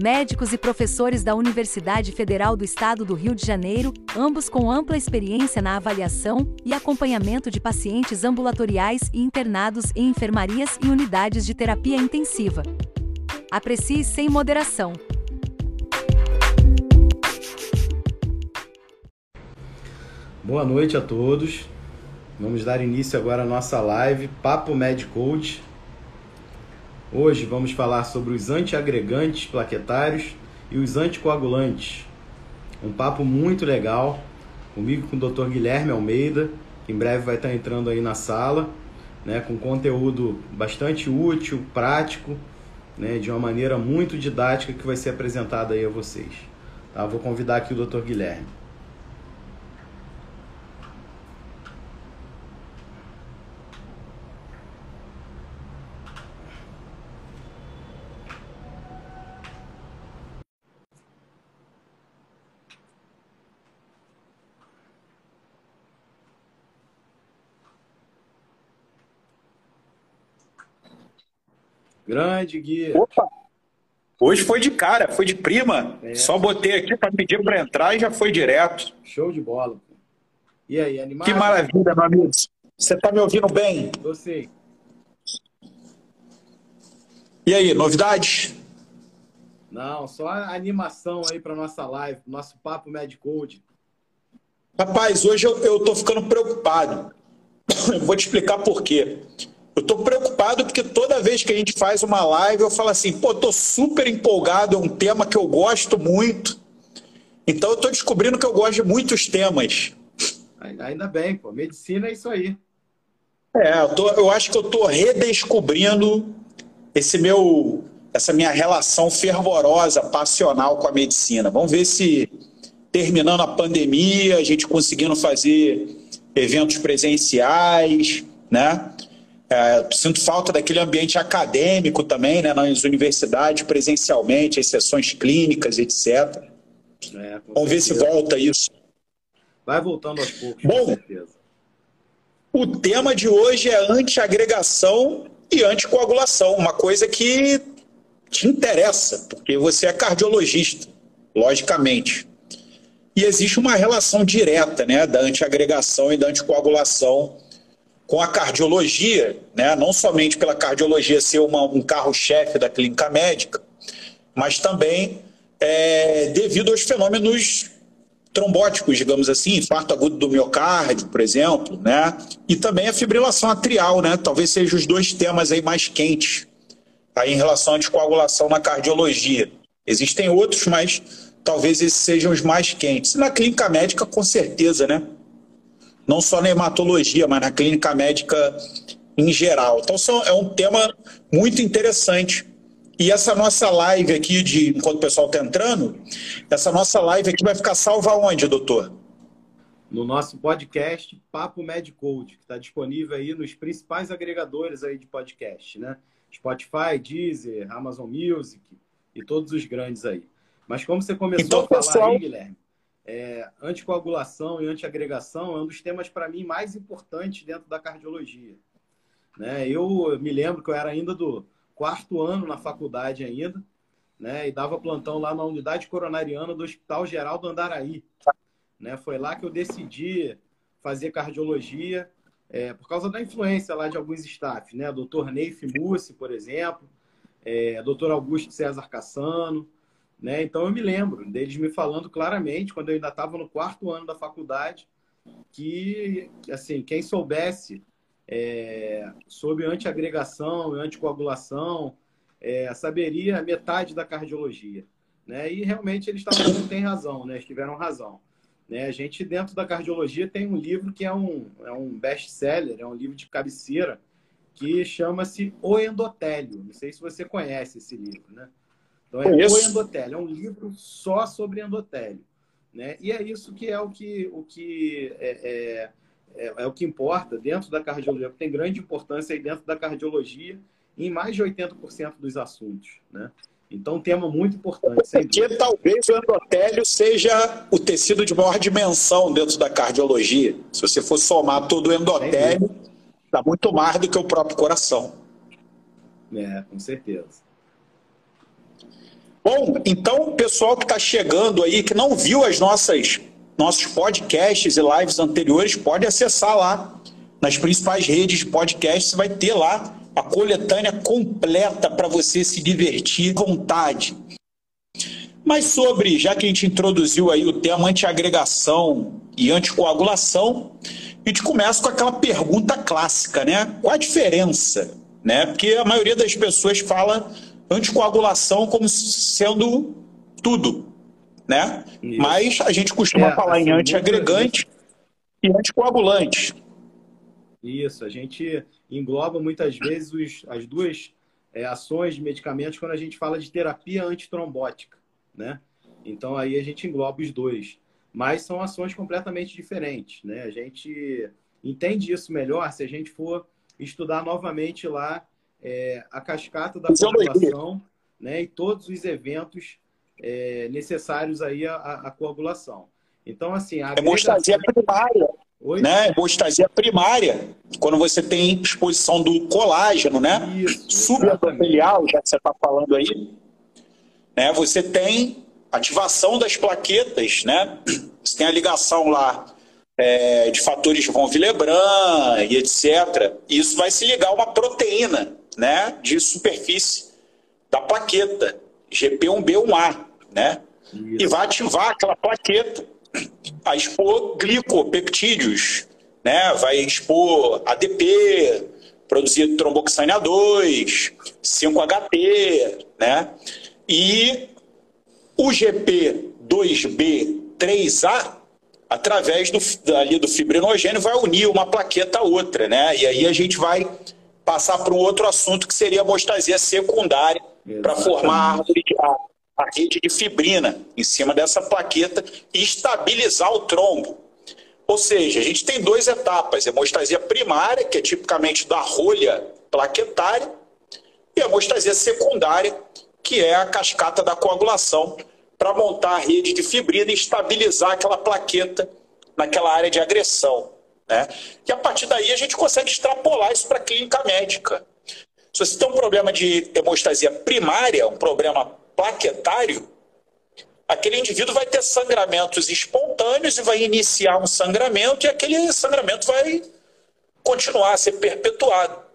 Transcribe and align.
médicos 0.00 0.52
e 0.52 0.58
professores 0.58 1.24
da 1.24 1.34
Universidade 1.34 2.12
Federal 2.12 2.56
do 2.56 2.64
Estado 2.64 3.04
do 3.04 3.14
Rio 3.14 3.34
de 3.34 3.44
Janeiro, 3.44 3.92
ambos 4.16 4.48
com 4.48 4.70
ampla 4.70 4.96
experiência 4.96 5.60
na 5.60 5.76
avaliação 5.76 6.54
e 6.64 6.72
acompanhamento 6.72 7.50
de 7.50 7.60
pacientes 7.60 8.22
ambulatoriais 8.22 9.10
e 9.12 9.20
internados 9.20 9.86
em 9.96 10.08
enfermarias 10.08 10.78
e 10.84 10.88
unidades 10.88 11.44
de 11.44 11.52
terapia 11.52 11.96
intensiva. 11.96 12.62
Aprecie 13.50 14.04
sem 14.04 14.28
moderação. 14.28 14.92
Boa 20.44 20.64
noite 20.64 20.96
a 20.96 21.00
todos. 21.00 21.68
Vamos 22.38 22.64
dar 22.64 22.80
início 22.80 23.18
agora 23.18 23.42
à 23.42 23.46
nossa 23.46 23.80
live 23.80 24.28
Papo 24.40 24.76
Med 24.76 25.06
Coach 25.06 25.60
Hoje 27.10 27.46
vamos 27.46 27.72
falar 27.72 28.04
sobre 28.04 28.34
os 28.34 28.50
antiagregantes 28.50 29.46
plaquetários 29.46 30.36
e 30.70 30.76
os 30.76 30.98
anticoagulantes. 30.98 32.04
Um 32.84 32.92
papo 32.92 33.24
muito 33.24 33.64
legal 33.64 34.20
comigo 34.74 35.08
com 35.08 35.16
o 35.16 35.18
Dr. 35.18 35.48
Guilherme 35.48 35.90
Almeida, 35.90 36.50
que 36.84 36.92
em 36.92 36.98
breve 36.98 37.24
vai 37.24 37.36
estar 37.36 37.50
entrando 37.54 37.88
aí 37.88 38.02
na 38.02 38.14
sala, 38.14 38.68
né, 39.24 39.40
com 39.40 39.56
conteúdo 39.56 40.38
bastante 40.52 41.08
útil, 41.08 41.64
prático, 41.72 42.36
né, 42.98 43.16
de 43.16 43.30
uma 43.30 43.40
maneira 43.40 43.78
muito 43.78 44.18
didática 44.18 44.74
que 44.74 44.86
vai 44.86 44.94
ser 44.94 45.08
apresentada 45.08 45.72
aí 45.72 45.86
a 45.86 45.88
vocês. 45.88 46.32
Tá? 46.92 47.06
Vou 47.06 47.20
convidar 47.20 47.56
aqui 47.56 47.72
o 47.72 47.86
Dr. 47.86 48.00
Guilherme. 48.00 48.57
Grande, 72.08 72.58
Gui. 72.58 72.92
Opa! 72.96 73.28
Hoje 74.18 74.42
foi 74.42 74.58
de 74.58 74.70
cara, 74.70 75.12
foi 75.12 75.26
de 75.26 75.34
prima. 75.34 75.98
É. 76.02 76.14
Só 76.14 76.38
botei 76.38 76.72
aqui 76.72 76.96
para 76.96 77.12
pedir 77.12 77.42
para 77.44 77.60
entrar 77.60 77.94
e 77.94 78.00
já 78.00 78.10
foi 78.10 78.32
direto. 78.32 78.94
Show 79.04 79.30
de 79.30 79.42
bola. 79.42 79.76
E 80.66 80.80
aí, 80.80 80.98
animado? 80.98 81.26
Que 81.26 81.34
maravilha, 81.34 81.94
meu 81.94 82.04
amigo. 82.04 82.30
Você 82.78 82.94
está 82.94 83.12
me 83.12 83.20
ouvindo 83.20 83.46
bem? 83.46 83.92
Você. 84.02 84.48
E 87.46 87.54
aí, 87.54 87.74
novidades? 87.74 88.54
Não, 89.70 90.08
só 90.08 90.28
a 90.28 90.54
animação 90.54 91.22
aí 91.30 91.38
para 91.38 91.54
nossa 91.54 91.86
live, 91.86 92.20
nosso 92.26 92.56
papo 92.58 92.90
Mad 92.90 93.14
Code. 93.16 93.62
Rapaz, 94.78 95.24
hoje 95.24 95.46
eu, 95.46 95.76
estou 95.76 95.94
ficando 95.94 96.26
preocupado. 96.26 97.14
Eu 97.92 98.00
vou 98.00 98.16
te 98.16 98.26
explicar 98.26 98.58
por 98.58 98.82
quê. 98.82 99.18
Eu 99.78 99.82
estou 99.82 99.98
preocupado 99.98 100.64
porque 100.64 100.82
toda 100.82 101.22
vez 101.22 101.44
que 101.44 101.52
a 101.52 101.56
gente 101.56 101.72
faz 101.72 102.02
uma 102.02 102.24
live, 102.24 102.64
eu 102.64 102.70
falo 102.70 102.88
assim, 102.88 103.12
pô, 103.12 103.30
estou 103.30 103.52
super 103.52 104.08
empolgado, 104.08 104.74
é 104.74 104.78
um 104.78 104.88
tema 104.88 105.24
que 105.24 105.36
eu 105.36 105.46
gosto 105.46 105.96
muito. 105.96 106.60
Então 107.46 107.70
eu 107.70 107.76
estou 107.76 107.88
descobrindo 107.88 108.36
que 108.36 108.44
eu 108.44 108.52
gosto 108.52 108.74
de 108.74 108.82
muitos 108.82 109.28
temas. 109.28 109.92
Ainda 110.60 111.06
bem, 111.06 111.36
pô. 111.36 111.52
Medicina 111.52 112.08
é 112.08 112.12
isso 112.12 112.28
aí. 112.28 112.56
É, 113.54 113.82
eu, 113.82 113.94
tô, 113.94 114.08
eu 114.10 114.28
acho 114.32 114.50
que 114.50 114.58
eu 114.58 114.62
estou 114.62 114.84
redescobrindo 114.86 116.26
esse 116.92 117.16
meu, 117.16 117.84
essa 118.12 118.32
minha 118.32 118.50
relação 118.50 119.08
fervorosa, 119.08 120.02
passional 120.02 120.78
com 120.78 120.88
a 120.88 120.92
medicina. 120.92 121.52
Vamos 121.52 121.70
ver 121.70 121.84
se 121.84 122.28
terminando 122.90 123.42
a 123.42 123.46
pandemia, 123.46 124.38
a 124.38 124.44
gente 124.44 124.66
conseguindo 124.66 125.14
fazer 125.14 125.96
eventos 126.34 126.78
presenciais, 126.78 128.24
né? 128.50 128.97
É, 129.50 129.86
sinto 129.92 130.20
falta 130.20 130.52
daquele 130.52 130.78
ambiente 130.78 131.16
acadêmico 131.16 132.04
também, 132.04 132.42
né, 132.42 132.52
nas 132.52 132.84
universidades, 132.84 133.62
presencialmente, 133.62 134.60
as 134.60 134.66
sessões 134.66 135.14
clínicas, 135.14 135.78
etc. 135.78 136.42
É, 137.14 137.40
Vamos 137.54 137.70
ver 137.70 137.80
se 137.80 137.94
volta 137.94 138.38
isso. 138.38 138.70
Vai 139.64 139.80
voltando 139.80 140.20
aos 140.20 140.30
poucos, 140.30 140.62
Bom, 140.62 140.78
com 140.78 140.86
certeza. 140.86 141.38
O 142.52 142.66
tema 142.66 143.14
de 143.14 143.28
hoje 143.28 143.70
é 143.70 143.90
antiagregação 143.90 145.26
e 145.50 145.62
anticoagulação, 145.62 146.54
uma 146.54 146.72
coisa 146.72 147.06
que 147.06 147.60
te 148.30 148.48
interessa, 148.48 149.26
porque 149.30 149.56
você 149.56 149.86
é 149.86 149.92
cardiologista, 149.92 150.88
logicamente. 151.34 152.26
E 153.16 153.24
existe 153.24 153.58
uma 153.58 153.74
relação 153.74 154.24
direta 154.24 154.84
né, 154.86 155.06
da 155.06 155.20
antiagregação 155.20 156.12
e 156.12 156.16
da 156.16 156.28
anticoagulação 156.28 157.36
com 158.08 158.20
a 158.20 158.26
cardiologia, 158.26 159.38
né? 159.54 159.76
não 159.76 159.92
somente 159.92 160.36
pela 160.36 160.54
cardiologia 160.54 161.20
ser 161.20 161.40
uma, 161.40 161.62
um 161.62 161.82
carro-chefe 161.82 162.58
da 162.58 162.68
clínica 162.68 163.08
médica, 163.10 163.62
mas 164.34 164.58
também 164.58 165.20
é, 165.60 166.30
devido 166.30 166.70
aos 166.70 166.80
fenômenos 166.80 167.70
trombóticos, 168.32 168.96
digamos 168.96 169.28
assim, 169.28 169.58
infarto 169.58 169.92
agudo 169.92 170.16
do 170.16 170.28
miocárdio, 170.28 171.08
por 171.08 171.20
exemplo, 171.20 171.78
né? 171.82 172.16
E 172.48 172.56
também 172.56 172.88
a 172.88 172.92
fibrilação 172.92 173.50
atrial, 173.50 174.00
né? 174.00 174.16
Talvez 174.16 174.50
sejam 174.50 174.78
os 174.78 174.86
dois 174.86 175.12
temas 175.12 175.52
aí 175.52 175.60
mais 175.60 175.88
quentes 175.88 176.46
aí 177.14 177.34
em 177.34 177.36
relação 177.36 177.74
à 177.74 177.76
anticoagulação 177.76 178.48
na 178.48 178.60
cardiologia. 178.60 179.50
Existem 179.86 180.28
outros, 180.28 180.66
mas 180.66 181.02
talvez 181.44 181.80
esses 181.80 181.98
sejam 181.98 182.32
os 182.32 182.40
mais 182.40 182.72
quentes. 182.72 183.14
Na 183.14 183.30
clínica 183.30 183.68
médica, 183.68 184.06
com 184.06 184.22
certeza, 184.22 184.86
né? 184.86 185.02
Não 186.08 186.22
só 186.22 186.40
na 186.40 186.48
hematologia, 186.48 187.28
mas 187.28 187.40
na 187.42 187.52
clínica 187.52 187.94
médica 187.94 188.56
em 189.16 189.30
geral. 189.30 189.80
Então, 189.80 189.96
é 190.24 190.32
um 190.32 190.48
tema 190.54 190.96
muito 191.32 191.60
interessante. 191.60 192.46
E 192.98 193.12
essa 193.12 193.34
nossa 193.34 193.70
live 193.70 194.12
aqui, 194.12 194.42
de 194.42 194.70
enquanto 194.70 194.96
o 194.96 195.00
pessoal 195.00 195.26
está 195.26 195.44
entrando, 195.44 196.00
essa 196.50 196.72
nossa 196.72 197.00
live 197.00 197.30
aqui 197.30 197.44
vai 197.44 197.54
ficar 197.54 197.74
salva 197.74 198.16
onde, 198.16 198.48
doutor? 198.48 198.92
No 199.90 200.04
nosso 200.04 200.38
podcast 200.38 201.20
Papo 201.30 201.62
Medicode, 201.62 202.36
que 202.36 202.42
está 202.42 202.58
disponível 202.58 203.16
aí 203.16 203.34
nos 203.34 203.54
principais 203.54 204.10
agregadores 204.10 204.82
aí 204.82 204.98
de 204.98 205.06
podcast, 205.06 205.78
né? 205.78 205.96
Spotify, 206.32 206.98
Deezer, 207.00 207.70
Amazon 207.70 208.10
Music 208.10 208.60
e 209.14 209.24
todos 209.24 209.52
os 209.52 209.64
grandes 209.64 210.04
aí. 210.04 210.24
Mas 210.66 210.84
como 210.84 211.00
você 211.00 211.14
começou 211.14 211.46
então, 211.46 211.60
a 211.60 211.66
falar 211.66 211.80
pessoal... 211.80 212.10
aí, 212.10 212.18
Guilherme, 212.18 212.56
é, 213.08 213.50
anticoagulação 213.62 214.60
e 214.60 214.66
antiagregação 214.66 215.56
é 215.56 215.62
um 215.62 215.66
dos 215.66 215.80
temas, 215.80 216.10
para 216.10 216.28
mim, 216.28 216.44
mais 216.44 216.76
importantes 216.76 217.42
dentro 217.42 217.66
da 217.66 217.80
cardiologia. 217.80 218.54
Né? 219.38 219.66
Eu 219.66 220.18
me 220.20 220.30
lembro 220.30 220.62
que 220.62 220.68
eu 220.68 220.74
era 220.74 220.90
ainda 220.90 221.14
do 221.14 221.46
quarto 221.74 222.20
ano 222.20 222.46
na 222.46 222.58
faculdade 222.58 223.24
ainda, 223.24 223.64
né? 224.20 224.46
e 224.46 224.52
dava 224.52 224.78
plantão 224.78 225.18
lá 225.18 225.34
na 225.34 225.42
unidade 225.42 225.86
coronariana 225.86 226.54
do 226.54 226.62
Hospital 226.62 227.06
Geral 227.06 227.38
do 227.38 227.48
Andaraí. 227.48 228.04
Né? 228.78 228.98
Foi 228.98 229.16
lá 229.16 229.34
que 229.34 229.46
eu 229.46 229.50
decidi 229.50 230.36
fazer 230.82 231.10
cardiologia, 231.10 232.10
é, 232.50 232.74
por 232.74 232.86
causa 232.88 233.08
da 233.08 233.22
influência 233.22 233.74
lá 233.74 233.88
de 233.88 233.96
alguns 233.96 234.22
staff, 234.26 234.76
né? 234.76 234.92
Dr. 234.92 235.30
Neif 235.32 235.66
Mussi, 235.78 236.12
por 236.14 236.30
exemplo, 236.30 236.88
é, 237.44 237.82
Dr. 237.82 238.10
Augusto 238.10 238.52
César 238.52 238.88
Cassano, 238.88 239.68
né? 240.20 240.42
Então 240.42 240.64
eu 240.64 240.72
me 240.72 240.80
lembro 240.80 241.30
deles 241.30 241.56
me 241.56 241.68
falando 241.68 242.10
claramente, 242.10 242.74
quando 242.74 242.88
eu 242.88 242.96
ainda 242.96 243.08
estava 243.08 243.38
no 243.38 243.48
quarto 243.48 243.90
ano 243.90 244.06
da 244.06 244.14
faculdade, 244.14 244.88
que 245.52 246.30
assim 246.50 246.82
quem 246.82 247.02
soubesse 247.02 247.82
é, 248.26 249.10
sobre 249.26 249.64
antiagregação 249.64 250.76
e 250.76 250.80
anticoagulação 250.80 251.96
é, 252.40 252.72
saberia 252.74 253.42
metade 253.42 253.94
da 253.94 254.04
cardiologia. 254.04 254.84
Né? 255.26 255.52
E 255.52 255.62
realmente 255.62 256.08
eles 256.08 256.24
estavam 256.26 256.66
têm 256.68 256.80
razão, 256.80 257.26
né? 257.26 257.34
Eles 257.34 257.44
tiveram 257.44 257.76
razão. 257.76 258.20
Né? 258.68 258.86
A 258.86 258.90
gente, 258.90 259.24
dentro 259.24 259.54
da 259.54 259.66
cardiologia, 259.66 260.28
tem 260.28 260.46
um 260.46 260.56
livro 260.56 260.92
que 260.92 261.04
é 261.04 261.12
um, 261.12 261.50
é 261.64 261.72
um 261.72 261.98
best-seller, 261.98 262.76
é 262.78 262.86
um 262.86 262.94
livro 262.94 263.14
de 263.14 263.26
cabeceira, 263.26 264.00
que 264.54 264.84
chama-se 264.84 265.54
O 265.60 265.78
Endotélio. 265.78 266.64
Não 266.64 266.72
sei 266.72 266.92
se 266.92 267.00
você 267.00 267.24
conhece 267.24 267.78
esse 267.78 267.96
livro, 267.96 268.32
né? 268.32 268.48
Então, 269.08 269.22
é 269.22 269.46
o 269.46 269.58
Endotélio, 269.58 270.14
é 270.14 270.18
um 270.18 270.26
livro 270.26 270.70
só 270.74 271.26
sobre 271.26 271.60
endotélio. 271.60 272.20
né? 272.72 272.96
E 273.00 273.10
é 273.10 273.22
isso 273.22 273.54
que 273.54 273.68
é 273.68 273.80
o 273.80 273.88
que, 273.88 274.28
o 274.32 274.42
que 274.42 275.14
é, 275.18 275.30
é, 275.42 275.90
é, 276.36 276.54
é 276.58 276.66
o 276.66 276.72
que 276.72 276.84
importa 276.84 277.38
dentro 277.38 277.70
da 277.70 277.82
cardiologia, 277.82 278.30
tem 278.38 278.50
grande 278.50 278.80
importância 278.80 279.34
aí 279.34 279.40
dentro 279.40 279.64
da 279.64 279.76
cardiologia 279.76 280.58
em 280.96 281.10
mais 281.10 281.34
de 281.34 281.42
80% 281.42 282.14
dos 282.18 282.36
assuntos, 282.36 283.00
né? 283.10 283.30
Então, 283.70 283.96
um 283.96 284.00
tema 284.00 284.30
muito 284.30 284.56
importante. 284.56 284.96
Porque 284.96 285.48
talvez 285.56 286.08
o 286.08 286.12
endotélio 286.12 286.86
seja 286.86 287.66
o 287.70 287.78
tecido 287.78 288.24
de 288.24 288.34
maior 288.34 288.58
dimensão 288.58 289.30
dentro 289.32 289.58
da 289.58 289.68
cardiologia. 289.68 290.56
Se 290.72 290.80
você 290.80 291.02
for 291.02 291.18
somar 291.18 291.68
todo 291.68 291.88
o 291.88 291.92
endotélio, 291.92 292.70
dá 293.30 293.42
muito 293.44 293.70
mais 293.70 293.98
do 293.98 294.08
que 294.08 294.18
o 294.18 294.24
próprio 294.24 294.56
coração. 294.56 295.12
É, 296.34 296.64
com 296.70 296.78
certeza. 296.78 297.42
Bom, 299.44 299.80
então, 299.86 300.32
pessoal 300.32 300.76
que 300.76 300.84
está 300.84 300.98
chegando 300.98 301.62
aí, 301.62 301.82
que 301.82 301.94
não 301.94 302.16
viu 302.16 302.44
as 302.44 302.58
nossas 302.58 303.20
nossos 303.56 303.86
podcasts 303.86 304.76
e 304.76 304.80
lives 304.80 305.18
anteriores, 305.18 305.74
pode 305.74 306.06
acessar 306.06 306.56
lá 306.56 307.00
nas 307.40 307.58
principais 307.58 308.06
redes 308.06 308.38
de 308.38 308.46
podcast, 308.46 309.10
você 309.10 309.16
vai 309.16 309.28
ter 309.28 309.52
lá 309.52 309.96
a 310.14 310.22
coletânea 310.22 310.92
completa 310.92 311.90
para 311.90 312.06
você 312.06 312.44
se 312.44 312.62
divertir 312.62 313.30
à 313.36 313.40
vontade. 313.40 314.16
Mas 315.44 315.64
sobre, 315.66 316.18
já 316.18 316.34
que 316.34 316.44
a 316.44 316.48
gente 316.48 316.66
introduziu 316.66 317.30
aí 317.30 317.46
o 317.46 317.54
tema 317.54 317.88
antiagregação 317.88 319.14
e 319.36 319.50
anticoagulação, 319.50 320.72
a 321.24 321.28
gente 321.28 321.42
começa 321.42 321.82
com 321.82 321.88
aquela 321.88 322.12
pergunta 322.12 322.76
clássica, 322.76 323.44
né? 323.44 323.74
Qual 323.80 323.94
a 323.94 323.96
diferença? 323.96 324.90
Né? 325.24 325.46
Porque 325.46 325.74
a 325.74 325.84
maioria 325.84 326.14
das 326.14 326.34
pessoas 326.34 326.80
fala 326.80 327.32
anticoagulação 327.70 328.66
como 328.66 328.88
sendo 328.88 329.94
tudo, 330.42 330.92
né? 331.46 331.84
Isso. 332.02 332.20
Mas 332.20 332.60
a 332.60 332.72
gente 332.72 332.94
costuma 332.94 333.28
é, 333.28 333.34
falar 333.34 333.56
assim, 333.56 333.70
em 333.70 333.72
antiagregante 333.72 334.66
e 335.42 335.48
anticoagulante. 335.48 336.54
Isso, 337.62 338.04
a 338.04 338.08
gente 338.08 338.64
engloba 338.90 339.40
muitas 339.40 339.76
vezes 339.76 340.12
os, 340.12 340.44
as 340.48 340.66
duas 340.66 341.12
é, 341.52 341.64
ações 341.64 342.14
de 342.14 342.22
medicamentos 342.22 342.78
quando 342.78 342.92
a 342.92 342.96
gente 342.96 343.18
fala 343.18 343.38
de 343.38 343.50
terapia 343.50 344.04
antitrombótica, 344.04 344.98
né? 345.34 345.60
Então 346.04 346.36
aí 346.36 346.58
a 346.58 346.62
gente 346.62 346.86
engloba 346.86 347.20
os 347.20 347.30
dois, 347.32 347.78
mas 348.12 348.42
são 348.42 348.60
ações 348.60 348.94
completamente 348.94 349.54
diferentes, 349.54 350.22
né? 350.22 350.42
A 350.42 350.50
gente 350.50 351.30
entende 351.62 352.12
isso 352.12 352.32
melhor 352.32 352.70
se 352.72 352.82
a 352.82 352.88
gente 352.88 353.10
for 353.10 353.46
estudar 353.78 354.24
novamente 354.24 354.86
lá 354.86 355.26
é, 355.62 356.04
a 356.10 356.20
cascata 356.20 356.78
da 356.80 356.88
coagulação, 356.88 357.80
né? 358.20 358.42
E 358.42 358.46
todos 358.46 358.88
os 358.88 359.04
eventos 359.04 359.78
é, 360.20 360.68
necessários 360.70 361.42
aí 361.42 361.66
à, 361.66 361.76
à, 361.76 362.10
coagulação. 362.10 362.88
Então 363.26 363.54
assim, 363.54 363.82
a 363.82 363.94
hemostasia 363.96 364.58
primária 364.58 365.28
Oi? 365.60 365.80
Né? 365.80 366.08
Hemostasia 366.08 366.68
primária, 366.68 367.48
quando 367.80 367.98
você 367.98 368.22
tem 368.22 368.60
exposição 368.62 369.20
do 369.20 369.48
colágeno, 369.48 370.20
né? 370.20 370.40
Subendotelial, 370.88 372.06
já 372.08 372.22
que 372.22 372.28
você 372.28 372.36
está 372.36 372.54
falando 372.60 372.94
aí. 372.94 373.32
Né? 374.36 374.52
Você 374.52 374.82
tem 374.82 375.44
ativação 375.72 376.38
das 376.38 376.56
plaquetas, 376.56 377.42
né? 377.44 377.76
Você 378.22 378.36
tem 378.36 378.46
a 378.46 378.52
ligação 378.52 379.08
lá 379.08 379.46
é, 379.98 380.48
de 380.52 380.60
fatores 380.60 381.04
von 381.06 381.28
Willebrand 381.28 382.46
e 382.48 382.56
etc. 382.56 383.34
E 383.48 383.58
isso 383.58 383.76
vai 383.76 383.90
se 383.90 384.06
ligar 384.06 384.28
a 384.28 384.34
uma 384.34 384.46
proteína, 384.46 385.36
né? 385.58 385.94
De 386.00 386.18
superfície 386.20 387.08
da 387.68 387.80
plaqueta, 387.80 388.56
GP1B1A, 388.90 390.04
né? 390.32 390.62
Isso. 390.94 391.16
E 391.18 391.26
vai 391.26 391.44
ativar 391.44 391.90
aquela 391.90 392.16
plaqueta 392.16 392.82
a 393.64 393.74
expor 393.76 394.36
glicopeptídeos, 394.36 395.88
né? 396.24 396.54
vai 396.54 396.76
expor 396.76 397.60
ADP, 397.66 398.64
produzir 399.08 399.56
tromboxana 399.56 400.20
2, 400.20 401.12
5-HT, 401.42 402.86
né? 402.98 403.28
E 403.88 404.48
o 405.36 405.50
GP2B3A, 405.50 408.36
através 408.88 409.50
do, 409.50 409.58
ali 409.96 410.18
do 410.18 410.28
fibrinogênio, 410.28 411.00
vai 411.00 411.16
unir 411.16 411.48
uma 411.48 411.66
plaqueta 411.66 412.20
a 412.20 412.22
outra, 412.22 412.68
né? 412.68 412.96
E 412.96 413.04
aí 413.06 413.26
a 413.26 413.32
gente 413.32 413.58
vai 413.58 413.84
passar 414.48 414.78
para 414.78 414.94
um 414.94 414.96
outro 414.96 415.28
assunto 415.28 415.68
que 415.68 415.74
seria 415.74 416.00
a 416.00 416.04
hemostasia 416.04 416.58
secundária, 416.58 417.42
para 417.82 417.94
formar 417.94 418.34
a 418.34 418.52
árvore 418.52 418.82
de, 418.82 418.96
a 418.98 419.64
rede 419.76 420.00
de 420.02 420.08
fibrina 420.08 420.80
em 420.96 421.04
cima 421.04 421.34
dessa 421.34 421.60
plaqueta 421.60 422.24
e 422.54 422.62
estabilizar 422.62 423.52
o 423.52 423.60
trombo. 423.66 424.16
Ou 424.86 424.96
seja, 424.96 425.40
a 425.40 425.42
gente 425.42 425.66
tem 425.66 425.82
duas 425.82 426.08
etapas: 426.08 426.66
hemostasia 426.66 427.20
primária, 427.20 427.84
que 427.84 427.98
é 427.98 428.00
tipicamente 428.00 428.66
da 428.66 428.80
rolha 428.80 429.46
plaquetária, 429.70 430.50
e 431.36 431.42
a 431.42 431.44
hemostasia 431.44 431.92
secundária, 431.92 432.74
que 433.22 433.44
é 433.44 433.54
a 433.54 433.66
cascata 433.66 434.22
da 434.22 434.34
coagulação, 434.34 435.18
para 435.58 435.74
montar 435.74 436.12
a 436.12 436.18
rede 436.18 436.54
de 436.54 436.62
fibrina 436.62 437.10
e 437.10 437.14
estabilizar 437.14 437.90
aquela 437.90 438.16
plaqueta 438.16 438.88
naquela 439.36 439.74
área 439.74 439.90
de 439.90 440.00
agressão. 440.00 440.77
Né? 441.08 441.26
E 441.66 441.72
a 441.72 441.76
partir 441.76 442.06
daí 442.06 442.30
a 442.32 442.36
gente 442.36 442.56
consegue 442.56 442.90
extrapolar 442.90 443.50
isso 443.52 443.66
para 443.66 443.78
a 443.78 443.82
clínica 443.82 444.22
médica. 444.24 444.84
Se 445.52 445.64
você 445.64 445.78
tem 445.78 445.88
um 445.88 445.92
problema 445.92 446.32
de 446.32 446.70
hemostasia 446.74 447.30
primária, 447.30 448.06
um 448.06 448.16
problema 448.16 448.66
plaquetário, 448.94 449.88
aquele 450.86 451.18
indivíduo 451.18 451.54
vai 451.54 451.66
ter 451.66 451.82
sangramentos 451.82 452.68
espontâneos 452.68 453.58
e 453.58 453.62
vai 453.62 453.82
iniciar 453.82 454.38
um 454.38 454.46
sangramento 454.46 455.26
e 455.26 455.28
aquele 455.28 455.72
sangramento 455.72 456.26
vai 456.26 456.62
continuar 457.42 457.94
a 457.94 457.96
ser 457.96 458.12
perpetuado. 458.12 459.08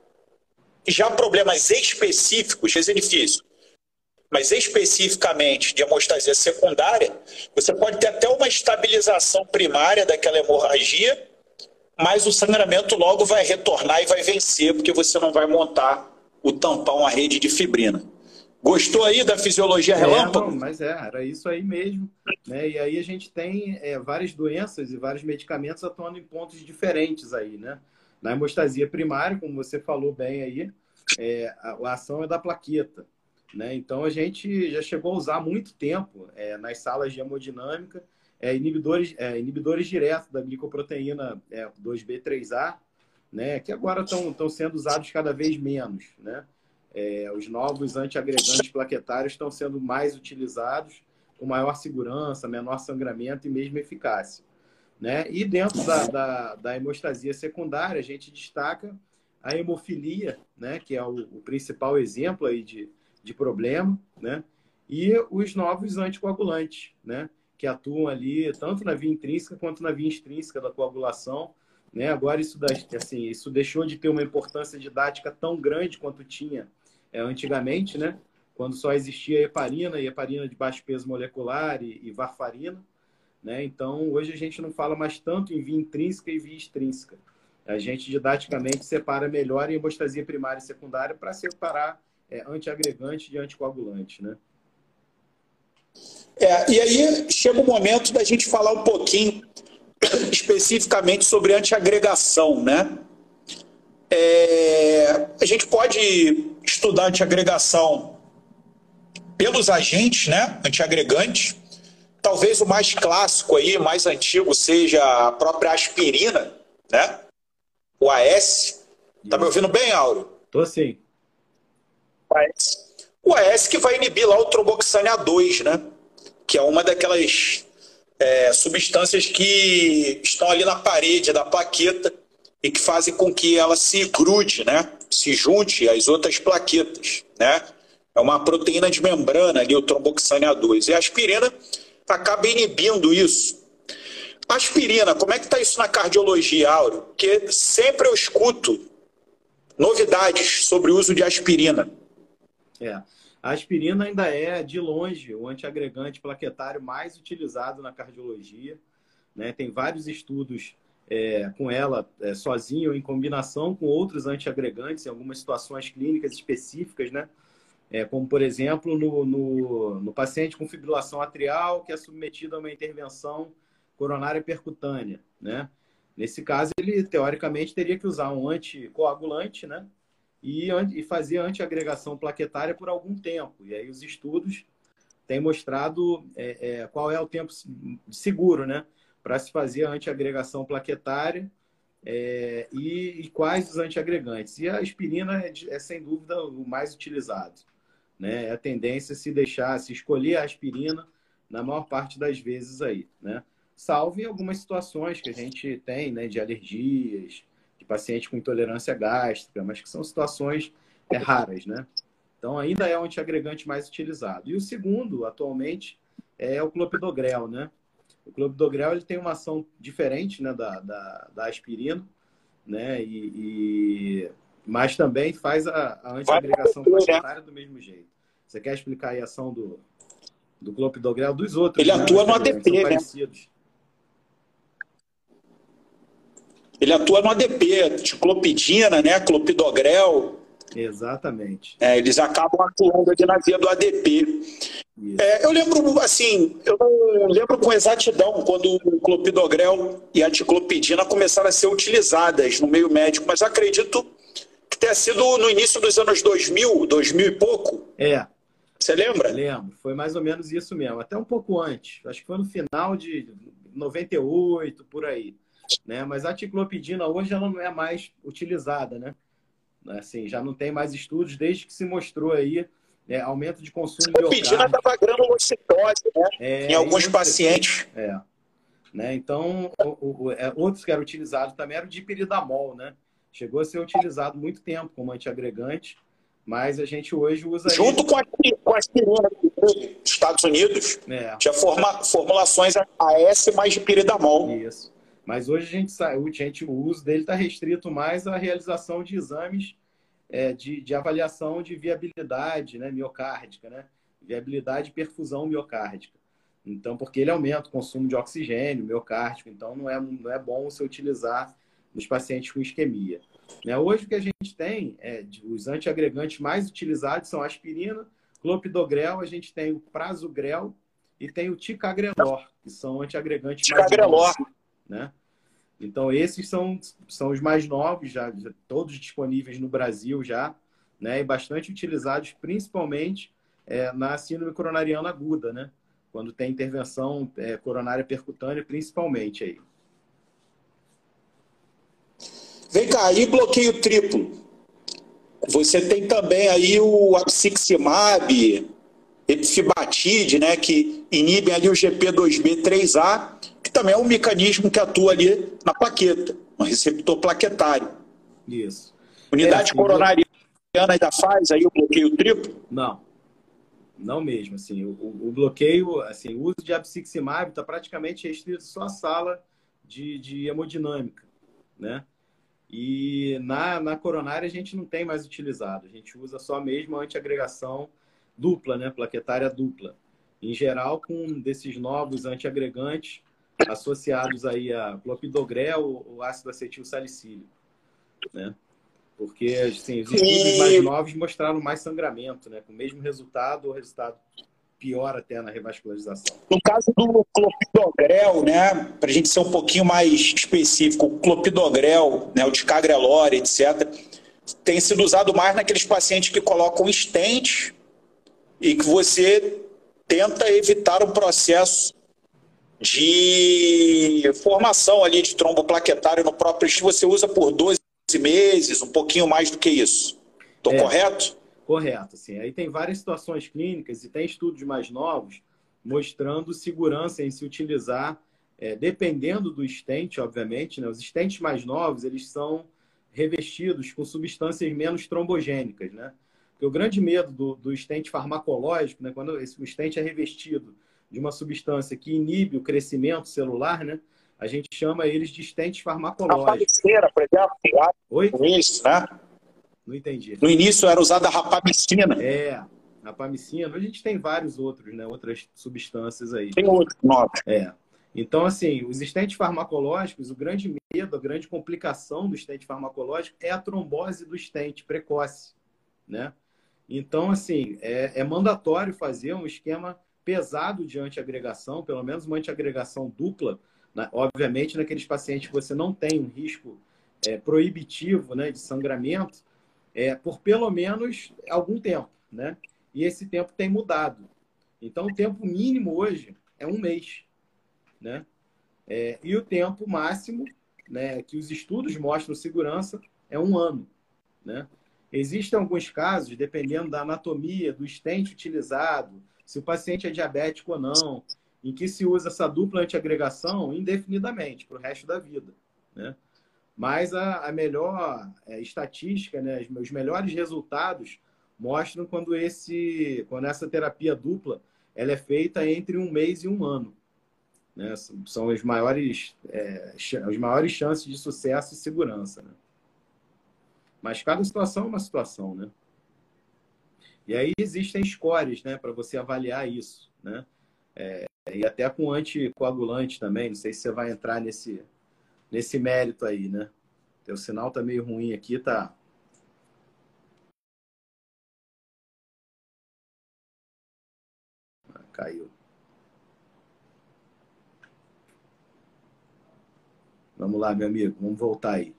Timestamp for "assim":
72.94-73.24, 246.00-246.60, 269.88-270.28, 364.56-364.84, 366.02-366.36, 389.56-390.02, 458.44-458.84, 467.30-467.78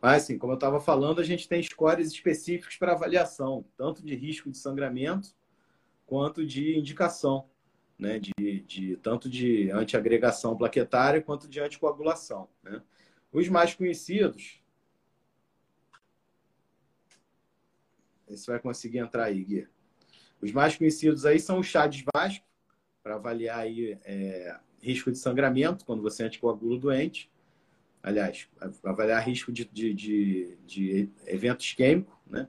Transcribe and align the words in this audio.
Mas, 0.00 0.24
assim, 0.24 0.38
como 0.38 0.52
eu 0.52 0.56
estava 0.56 0.78
falando, 0.78 1.20
a 1.20 1.24
gente 1.24 1.48
tem 1.48 1.62
scores 1.62 2.08
específicos 2.12 2.76
para 2.76 2.92
avaliação, 2.92 3.64
tanto 3.76 4.04
de 4.04 4.14
risco 4.14 4.50
de 4.50 4.58
sangramento 4.58 5.34
quanto 6.04 6.46
de 6.46 6.78
indicação, 6.78 7.48
né? 7.98 8.18
de, 8.18 8.60
de 8.60 8.96
tanto 8.98 9.28
de 9.28 9.70
antiagregação 9.70 10.56
plaquetária 10.56 11.22
quanto 11.22 11.48
de 11.48 11.60
anticoagulação. 11.60 12.48
Né? 12.62 12.82
Os 13.32 13.48
mais 13.48 13.74
conhecidos. 13.74 14.62
Você 18.28 18.50
vai 18.50 18.60
conseguir 18.60 18.98
entrar 18.98 19.24
aí, 19.24 19.42
Gui. 19.42 19.68
Os 20.40 20.52
mais 20.52 20.76
conhecidos 20.76 21.24
aí 21.24 21.40
são 21.40 21.58
os 21.60 21.66
chás 21.66 22.04
Vasco, 22.14 22.44
para 23.02 23.14
avaliar 23.14 23.60
aí, 23.60 23.98
é, 24.04 24.58
risco 24.80 25.10
de 25.10 25.18
sangramento 25.18 25.84
quando 25.84 26.02
você 26.02 26.24
anticoagula 26.24 26.74
o 26.74 26.78
doente 26.78 27.30
aliás, 28.02 28.48
avaliar 28.84 29.22
risco 29.26 29.52
de, 29.52 29.64
de, 29.64 29.92
de, 29.92 30.58
de 30.66 31.10
evento 31.26 31.60
isquêmico, 31.64 32.18
né? 32.26 32.48